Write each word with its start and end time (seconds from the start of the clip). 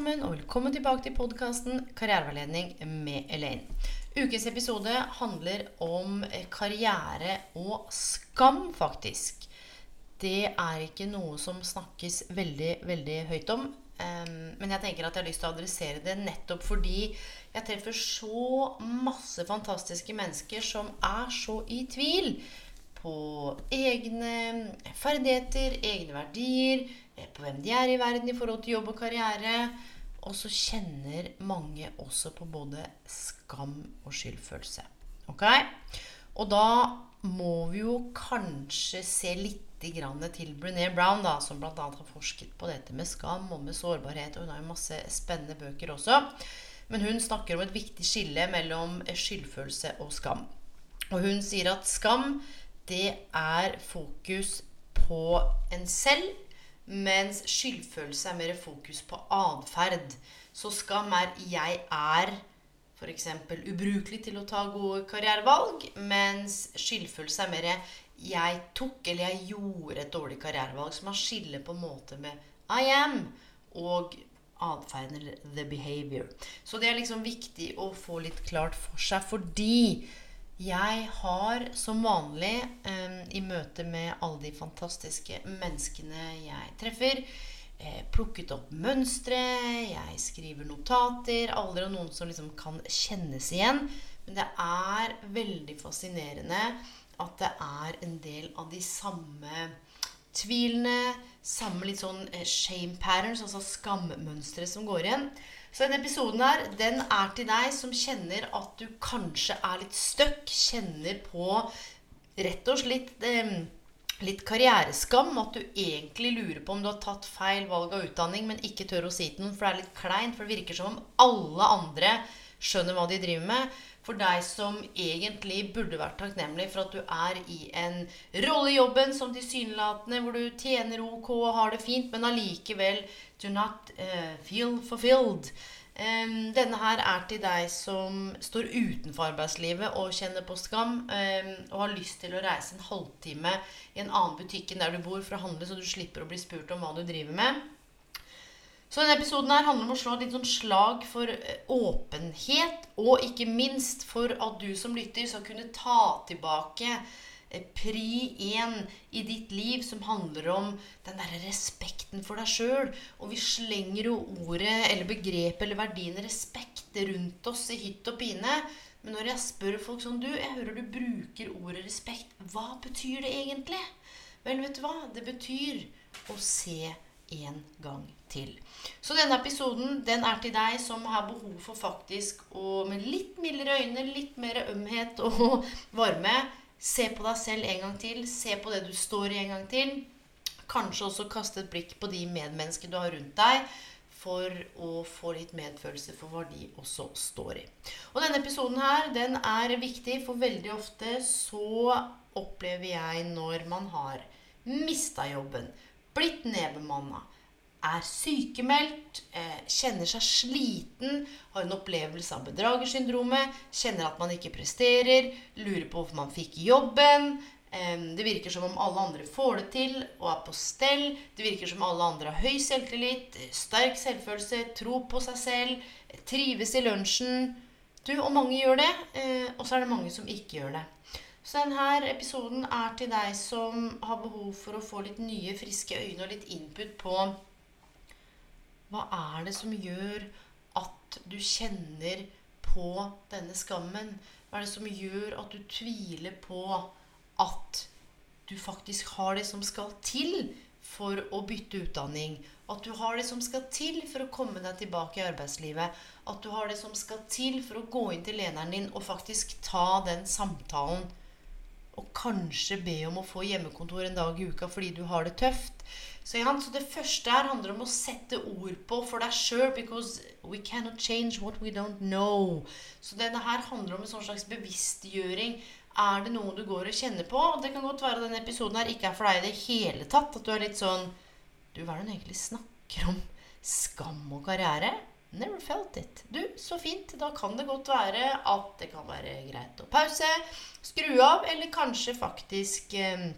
Sammen, 0.00 0.22
og 0.24 0.32
velkommen 0.32 0.72
tilbake 0.72 1.02
til 1.04 1.12
podkasten 1.16 1.80
Karriereveiledning 1.98 2.70
med 3.04 3.28
Elaine. 3.34 3.66
Ukens 4.16 4.46
episode 4.46 4.92
handler 5.18 5.66
om 5.84 6.22
karriere 6.50 7.36
og 7.54 7.90
skam, 7.92 8.72
faktisk. 8.74 9.44
Det 10.20 10.52
er 10.54 10.86
ikke 10.86 11.04
noe 11.10 11.36
som 11.38 11.60
snakkes 11.60 12.30
veldig, 12.32 12.78
veldig 12.88 13.18
høyt 13.28 13.52
om. 13.52 13.68
Em, 14.00 14.56
Men 14.60 14.74
jeg 14.74 14.82
tenker 14.84 15.06
at 15.06 15.14
jeg 15.14 15.22
har 15.22 15.28
lyst 15.28 15.42
til 15.44 15.50
å 15.50 15.54
adressere 15.54 16.02
det 16.04 16.16
nettopp 16.20 16.64
fordi 16.64 17.10
jeg 17.54 17.66
treffer 17.66 17.96
så 17.96 18.74
masse 18.80 19.44
fantastiske 19.48 20.14
mennesker 20.16 20.64
som 20.64 20.90
er 21.02 21.30
så 21.34 21.60
i 21.68 21.84
tvil 21.90 22.34
på 23.00 23.14
egne 23.72 24.34
ferdigheter, 24.98 25.78
egne 25.80 26.14
verdier, 26.14 26.84
eh, 27.16 27.28
på 27.32 27.44
hvem 27.44 27.62
de 27.64 27.72
er 27.72 27.94
i 27.94 28.00
verden 28.00 28.28
i 28.28 28.36
forhold 28.36 28.62
til 28.64 28.76
jobb 28.76 28.92
og 28.92 29.00
karriere. 29.00 29.70
Og 30.28 30.36
så 30.36 30.50
kjenner 30.52 31.30
mange 31.48 31.88
også 31.98 32.34
på 32.36 32.44
både 32.44 32.84
skam 33.08 33.78
og 34.04 34.12
skyldfølelse. 34.12 34.84
Ok? 35.32 35.46
Og 36.36 36.50
da 36.50 36.66
må 37.24 37.70
vi 37.72 37.80
jo 37.82 37.96
kanskje 38.16 39.02
se 39.06 39.32
litt 39.38 39.69
til 39.80 40.54
Brené 40.60 40.94
Brown, 40.94 41.22
da, 41.24 41.38
som 41.40 41.58
bl.a. 41.60 41.72
har 41.74 42.06
forsket 42.12 42.52
på 42.58 42.68
dette 42.68 42.92
med 42.92 43.06
skam 43.06 43.50
og 43.52 43.62
med 43.64 43.74
sårbarhet. 43.74 44.36
Og 44.36 44.44
hun 44.44 44.50
har 44.50 44.60
jo 44.60 44.68
masse 44.68 44.94
spennende 45.08 45.54
bøker 45.54 45.92
også. 45.92 46.20
Men 46.88 47.00
hun 47.00 47.20
snakker 47.20 47.56
om 47.56 47.62
et 47.62 47.74
viktig 47.74 48.04
skille 48.04 48.46
mellom 48.50 49.00
skyldfølelse 49.06 49.94
og 50.00 50.12
skam. 50.12 50.46
Og 51.10 51.20
hun 51.20 51.40
sier 51.42 51.72
at 51.72 51.88
skam, 51.88 52.42
det 52.88 53.14
er 53.32 53.78
fokus 53.78 54.62
på 54.94 55.40
en 55.72 55.86
selv, 55.86 56.34
mens 56.86 57.44
skyldfølelse 57.46 58.28
er 58.28 58.36
mer 58.36 58.54
fokus 58.58 59.02
på 59.02 59.16
atferd. 59.30 60.16
Så 60.52 60.70
skam 60.70 61.12
er 61.12 61.32
'jeg 61.38 61.80
er' 61.90 62.36
f.eks. 63.00 63.26
ubrukelig 63.72 64.24
til 64.24 64.36
å 64.36 64.44
ta 64.44 64.66
gode 64.68 65.06
karrierevalg, 65.08 65.86
mens 65.96 66.68
skyldfølelse 66.76 67.46
er 67.46 67.50
mer 67.50 67.68
'jeg 68.20 68.60
tok' 68.74 69.08
eller 69.08 69.28
'jeg 69.28 69.46
gjorde 69.48 70.00
et 70.00 70.12
dårlig 70.12 70.40
karrierevalg', 70.40 70.92
som 70.92 71.06
har 71.08 71.14
skille 71.14 71.60
på 71.64 71.72
en 71.72 71.80
måte 71.80 72.18
med 72.18 72.32
'I 72.68 72.84
am' 73.04 73.32
og 73.74 74.14
atferden 74.60 75.16
eller 75.16 75.36
'the 75.54 75.64
behavior'. 75.64 76.28
Så 76.64 76.78
det 76.78 76.88
er 76.88 76.98
liksom 76.98 77.22
viktig 77.22 77.74
å 77.78 77.94
få 77.94 78.20
litt 78.20 78.44
klart 78.44 78.74
for 78.74 78.96
seg, 78.96 79.22
fordi 79.24 80.08
jeg 80.60 81.08
har 81.22 81.70
som 81.72 82.02
vanlig 82.04 82.60
eh, 82.84 83.22
i 83.32 83.40
møte 83.40 83.84
med 83.84 84.12
alle 84.20 84.42
de 84.42 84.52
fantastiske 84.52 85.40
menneskene 85.46 86.26
jeg 86.44 86.74
treffer, 86.76 87.22
eh, 87.78 88.02
plukket 88.12 88.52
opp 88.52 88.68
mønstre, 88.70 89.40
jeg 89.88 90.20
skriver 90.20 90.68
notater, 90.68 91.54
aldri 91.56 91.88
noen 91.88 92.12
som 92.12 92.28
liksom 92.28 92.50
kan 92.60 92.76
kjennes 92.84 93.48
igjen. 93.56 93.86
Men 94.26 94.36
det 94.36 94.48
er 94.60 95.16
veldig 95.32 95.78
fascinerende 95.80 96.60
at 97.22 97.38
det 97.42 97.50
er 97.66 98.00
en 98.06 98.18
del 98.24 98.50
av 98.58 98.70
de 98.72 98.80
samme 98.84 99.70
tvilene, 100.36 101.14
samme 101.42 101.88
litt 101.88 102.02
sånn 102.02 102.22
eh, 102.30 102.46
shame 102.46 102.98
patterns, 103.02 103.42
altså 103.44 103.62
skammønstre 103.64 104.68
som 104.68 104.86
går 104.88 105.08
igjen. 105.08 105.26
Så 105.70 105.84
denne 105.84 106.00
episoden 106.00 106.42
her, 106.42 106.64
den 106.78 107.02
er 107.04 107.34
til 107.36 107.48
deg 107.50 107.70
som 107.74 107.92
kjenner 107.94 108.48
at 108.56 108.72
du 108.80 108.86
kanskje 109.02 109.58
er 109.66 109.82
litt 109.82 109.96
stuck, 109.96 110.46
kjenner 110.50 111.20
på 111.30 111.50
rett 112.40 112.70
og 112.70 112.80
slett 112.80 113.26
eh, 113.26 113.54
litt 114.26 114.44
karriereskam, 114.46 115.32
at 115.40 115.56
du 115.56 115.62
egentlig 115.62 116.34
lurer 116.36 116.60
på 116.64 116.74
om 116.74 116.82
du 116.82 116.90
har 116.90 117.00
tatt 117.02 117.28
feil 117.28 117.66
valg 117.70 117.94
av 117.96 118.04
utdanning, 118.10 118.46
men 118.50 118.62
ikke 118.66 118.88
tør 118.90 119.08
å 119.08 119.14
si 119.14 119.30
til 119.32 119.46
noen, 119.46 119.56
for 119.56 119.66
det 119.66 119.72
er 119.72 119.82
litt 119.82 119.96
kleint, 119.98 120.36
for 120.36 120.44
det 120.44 120.58
virker 120.58 120.78
som 120.78 120.92
om 120.92 121.02
alle 121.24 121.70
andre 121.78 122.14
skjønner 122.60 122.96
hva 122.96 123.06
de 123.10 123.18
driver 123.22 123.48
med. 123.48 123.80
For 124.06 124.16
deg 124.16 124.40
som 124.44 124.78
egentlig 124.94 125.58
burde 125.74 125.98
vært 126.00 126.16
takknemlig 126.20 126.70
for 126.72 126.86
at 126.86 126.94
du 126.94 127.00
er 127.02 127.40
i 127.52 127.58
en 127.76 127.98
rolle 128.46 128.70
i 128.72 128.78
jobben 128.78 129.12
som 129.16 129.34
tilsynelatende, 129.34 130.22
hvor 130.24 130.36
du 130.36 130.56
tjener 130.60 131.02
ok 131.04 131.28
og 131.36 131.50
har 131.58 131.74
det 131.74 131.82
fint, 131.84 132.08
men 132.12 132.24
allikevel 132.30 133.02
do 133.42 133.52
not 133.52 133.92
uh, 134.00 134.32
feel 134.46 134.78
fulfilled. 134.88 135.52
Um, 136.00 136.54
denne 136.56 136.78
her 136.80 137.02
er 137.04 137.26
til 137.28 137.42
deg 137.42 137.66
som 137.68 138.30
står 138.40 138.70
utenfor 138.72 139.34
arbeidslivet 139.34 139.98
og 140.00 140.14
kjenner 140.16 140.46
på 140.48 140.56
skam, 140.56 141.02
um, 141.04 141.50
og 141.74 141.82
har 141.82 141.92
lyst 141.92 142.22
til 142.24 142.32
å 142.32 142.40
reise 142.40 142.78
en 142.78 142.86
halvtime 142.86 143.52
i 143.92 144.00
en 144.00 144.08
annen 144.08 144.38
butikk 144.38 144.72
enn 144.72 144.80
der 144.80 144.96
du 144.96 145.04
bor 145.04 145.20
for 145.20 145.36
å 145.36 145.42
handle, 145.44 145.68
så 145.68 145.76
du 145.76 145.84
slipper 145.84 146.24
å 146.24 146.30
bli 146.30 146.40
spurt 146.40 146.72
om 146.72 146.80
hva 146.80 146.94
du 146.96 147.04
driver 147.04 147.36
med. 147.36 147.60
Så 148.90 149.04
denne 149.04 149.14
episoden 149.20 149.52
her 149.54 149.68
handler 149.68 149.86
om 149.86 149.94
å 149.94 149.98
slå 149.98 150.16
litt 150.18 150.32
sånn 150.34 150.46
slag 150.50 151.04
for 151.06 151.30
eh, 151.30 151.58
åpenhet, 151.70 152.88
og 152.98 153.22
ikke 153.22 153.46
minst 153.46 154.02
for 154.08 154.32
at 154.34 154.56
du 154.58 154.72
som 154.74 154.96
lytter 154.98 155.28
skal 155.30 155.44
kunne 155.46 155.68
ta 155.70 156.24
tilbake 156.26 156.88
eh, 156.90 157.68
pri 157.78 158.32
én 158.48 158.72
i 159.14 159.22
ditt 159.28 159.52
liv 159.54 159.84
som 159.86 160.02
handler 160.08 160.48
om 160.56 160.72
den 161.06 161.20
derre 161.22 161.38
respekten 161.44 162.24
for 162.26 162.42
deg 162.42 162.50
sjøl. 162.50 162.90
Og 163.22 163.30
vi 163.30 163.38
slenger 163.38 164.08
jo 164.10 164.16
ordet 164.48 164.80
eller 164.88 165.06
begrepet 165.06 165.62
eller 165.68 165.78
verdien 165.78 166.18
respekt 166.24 166.98
rundt 166.98 167.46
oss 167.46 167.68
i 167.70 167.78
hytt 167.84 168.10
og 168.10 168.18
pine. 168.18 168.56
Men 169.04 169.14
når 169.14 169.30
jeg 169.30 169.44
spør 169.44 169.78
folk 169.84 170.02
sånn 170.02 170.18
Du, 170.18 170.26
jeg 170.32 170.56
hører 170.56 170.80
du 170.80 170.82
bruker 170.96 171.52
ordet 171.60 171.84
respekt. 171.86 172.34
Hva 172.50 172.74
betyr 172.82 173.22
det 173.22 173.30
egentlig? 173.44 173.84
Vel, 174.42 174.64
vet 174.64 174.74
du 174.80 174.82
hva? 174.82 174.96
Det 175.14 175.22
betyr 175.30 175.86
å 176.34 176.36
se 176.42 176.90
en 177.30 177.60
gang 177.82 178.06
til. 178.30 178.54
Så 179.00 179.14
denne 179.18 179.38
episoden 179.40 180.00
den 180.06 180.24
er 180.26 180.40
til 180.42 180.54
deg 180.54 180.78
som 180.82 181.04
har 181.10 181.28
behov 181.28 181.58
for 181.62 181.78
faktisk 181.78 182.42
å 182.56 182.84
med 182.88 183.04
litt 183.06 183.38
mildere 183.42 183.80
øyne, 183.82 184.06
litt 184.14 184.38
mer 184.40 184.64
ømhet 184.70 185.20
og 185.28 185.66
varme 185.96 186.34
se 186.80 187.10
på 187.12 187.26
deg 187.26 187.38
selv 187.38 187.68
en 187.68 187.84
gang 187.86 188.00
til. 188.00 188.24
Se 188.30 188.56
på 188.62 188.72
det 188.72 188.84
du 188.88 188.94
står 188.96 189.34
i 189.34 189.44
en 189.44 189.54
gang 189.56 189.68
til. 189.70 189.94
Kanskje 190.70 191.08
også 191.08 191.30
kaste 191.30 191.64
et 191.64 191.70
blikk 191.72 191.96
på 192.00 192.10
de 192.12 192.24
medmennesker 192.30 192.90
du 192.90 192.98
har 192.98 193.12
rundt 193.14 193.36
deg. 193.38 193.70
For 194.20 194.52
å 194.84 195.00
få 195.08 195.30
litt 195.32 195.54
medfølelse 195.56 196.12
for 196.18 196.28
hva 196.28 196.42
de 196.50 196.66
også 196.80 197.06
står 197.16 197.62
i. 197.62 197.62
Og 198.12 198.18
denne 198.20 198.42
episoden 198.42 198.76
her, 198.76 199.08
den 199.16 199.38
er 199.38 199.72
viktig, 199.80 200.18
for 200.26 200.36
veldig 200.36 200.74
ofte 200.74 201.14
så 201.24 201.94
opplever 202.36 202.90
jeg 202.92 203.22
når 203.32 203.64
man 203.70 203.88
har 203.94 204.20
mista 204.68 205.24
jobben, 205.24 205.70
blitt 206.16 206.46
nedbemanna, 206.48 207.22
er 207.80 208.02
sykemeldt, 208.04 209.22
eh, 209.32 209.60
kjenner 209.66 210.08
seg 210.08 210.20
sliten, 210.24 211.24
har 211.54 211.62
en 211.62 211.72
opplevelse 211.72 212.34
av 212.36 212.44
bedragersyndromet, 212.50 213.56
kjenner 213.72 214.10
at 214.10 214.18
man 214.20 214.34
ikke 214.34 214.52
presterer, 214.52 215.30
lurer 215.56 215.88
på 215.88 216.02
hvorfor 216.02 216.18
man 216.18 216.34
fikk 216.34 216.58
jobben. 216.60 217.38
Eh, 217.72 217.96
det 218.16 218.26
virker 218.26 218.50
som 218.50 218.66
om 218.66 218.76
alle 218.78 219.06
andre 219.06 219.24
får 219.24 219.56
det 219.56 219.66
til 219.72 219.96
og 220.18 220.28
er 220.32 220.44
på 220.44 220.52
stell. 220.52 221.16
Det 221.36 221.46
virker 221.46 221.70
som 221.70 221.82
alle 221.86 222.12
andre 222.12 222.34
har 222.34 222.44
høy 222.44 222.58
selvtillit, 222.60 223.38
sterk 223.54 223.96
selvfølelse, 223.96 224.74
tro 224.76 225.04
på 225.08 225.22
seg 225.24 225.40
selv, 225.40 225.90
trives 226.26 226.74
i 226.74 226.84
lunsjen. 226.84 227.54
Du, 228.04 228.14
og 228.20 228.32
mange 228.32 228.58
gjør 228.58 228.80
det, 228.80 228.92
eh, 229.14 229.48
og 229.56 229.66
så 229.66 229.76
er 229.76 229.84
det 229.84 229.92
mange 229.92 230.10
som 230.12 230.28
ikke 230.28 230.60
gjør 230.60 230.80
det. 230.80 230.84
Så 231.50 231.64
denne 231.64 232.06
episoden 232.06 232.62
er 232.62 232.92
til 232.94 233.08
deg 233.10 233.32
som 233.34 233.88
har 234.06 234.20
behov 234.22 234.52
for 234.54 234.78
å 234.78 234.84
få 234.86 235.00
litt 235.02 235.18
nye, 235.18 235.56
friske 235.58 235.96
øyne 235.98 236.22
og 236.22 236.30
litt 236.30 236.44
input 236.54 236.92
på 237.00 237.14
hva 238.90 239.02
er 239.16 239.48
det 239.48 239.54
som 239.56 239.74
gjør 239.74 240.28
at 240.78 241.18
du 241.30 241.36
kjenner 241.42 242.22
på 242.62 242.86
denne 243.34 243.54
skammen? 243.58 244.12
Hva 244.46 244.60
er 244.60 244.66
det 244.66 244.70
som 244.76 244.86
gjør 244.86 245.36
at 245.42 245.50
du 245.50 245.58
tviler 245.70 246.38
på 246.42 246.62
at 247.42 247.82
du 248.46 248.56
faktisk 248.58 249.10
har 249.16 249.34
det 249.38 249.46
som 249.50 249.62
skal 249.66 249.90
til 250.06 250.52
for 250.86 251.18
å 251.34 251.42
bytte 251.50 251.84
utdanning. 251.84 252.38
At 252.70 252.86
du 252.86 252.94
har 252.94 253.18
det 253.18 253.26
som 253.26 253.42
skal 253.42 253.66
til 253.74 254.04
for 254.10 254.22
å 254.22 254.32
komme 254.34 254.62
deg 254.62 254.84
tilbake 254.84 255.18
i 255.18 255.26
arbeidslivet. 255.26 255.98
At 256.30 256.42
du 256.42 256.50
har 256.54 256.70
det 256.70 256.78
som 256.78 256.94
skal 256.98 257.24
til 257.30 257.58
for 257.66 257.82
å 257.82 257.88
gå 257.90 258.10
inn 258.14 258.26
til 258.26 258.38
lederen 258.38 258.74
din 258.74 258.92
og 258.94 259.02
faktisk 259.06 259.58
ta 259.66 260.04
den 260.06 260.26
samtalen. 260.30 261.10
Og 261.98 262.12
kanskje 262.14 262.78
be 262.84 262.96
om 263.08 263.18
å 263.18 263.26
få 263.26 263.42
hjemmekontor 263.48 264.06
en 264.06 264.18
dag 264.18 264.38
i 264.38 264.46
uka 264.50 264.68
fordi 264.70 264.92
du 265.00 265.02
har 265.10 265.26
det 265.26 265.34
tøft. 265.40 265.82
Så, 266.22 266.38
ja, 266.38 266.52
så 266.62 266.70
det 266.70 266.84
første 266.92 267.32
her 267.32 267.48
handler 267.50 267.72
om 267.74 267.82
å 267.82 267.88
sette 267.90 268.38
ord 268.38 268.76
på 268.86 269.00
for 269.08 269.24
deg 269.24 269.34
sjøl. 269.34 269.72
Because 269.74 270.22
we 270.46 270.60
cannot 270.62 271.00
change 271.00 271.40
what 271.42 271.58
we 271.64 271.72
don't 271.74 271.98
know. 271.98 272.62
Så 273.02 273.18
denne 273.18 273.42
her 273.42 273.64
handler 273.70 273.98
om 273.98 274.06
en 274.06 274.12
sånn 274.12 274.26
slags 274.28 274.46
bevisstgjøring. 274.52 275.58
Er 275.98 276.24
det 276.24 276.32
noe 276.36 276.54
du 276.54 276.62
går 276.68 276.92
og 276.92 276.96
kjenner 276.96 277.26
på? 277.26 277.42
Det 277.64 277.72
kan 277.74 277.84
godt 277.84 278.04
være 278.06 278.22
denne 278.22 278.38
episoden 278.38 278.78
her 278.78 278.92
ikke 278.92 279.10
er 279.10 279.16
for 279.18 279.26
deg 279.26 279.40
i 279.40 279.48
det 279.48 279.56
hele 279.64 280.06
tatt. 280.06 280.36
At 280.38 280.46
du 280.46 280.54
er 280.54 280.62
litt 280.62 280.78
sånn 280.78 281.10
Du, 281.74 281.84
hva 281.86 281.94
er 281.94 282.00
det 282.00 282.08
hun 282.08 282.14
egentlig 282.16 282.38
snakker 282.38 283.10
om? 283.12 283.18
Skam 283.62 284.24
og 284.34 284.44
karriere? 284.46 284.90
Never 285.30 285.60
felt 285.62 285.96
it. 285.96 286.24
Du, 286.28 286.40
så 286.58 286.78
fint. 286.78 287.14
Da 287.18 287.30
kan 287.36 287.56
det 287.56 287.68
godt 287.68 287.88
være 287.88 288.32
at 288.50 288.72
det 288.80 288.90
kan 288.90 289.06
være 289.06 289.36
greit 289.46 289.82
å 289.82 289.86
pause, 289.90 290.26
skru 290.82 291.12
av, 291.22 291.46
eller 291.46 291.70
kanskje 291.70 292.16
faktisk 292.18 292.96
eh, 292.98 293.30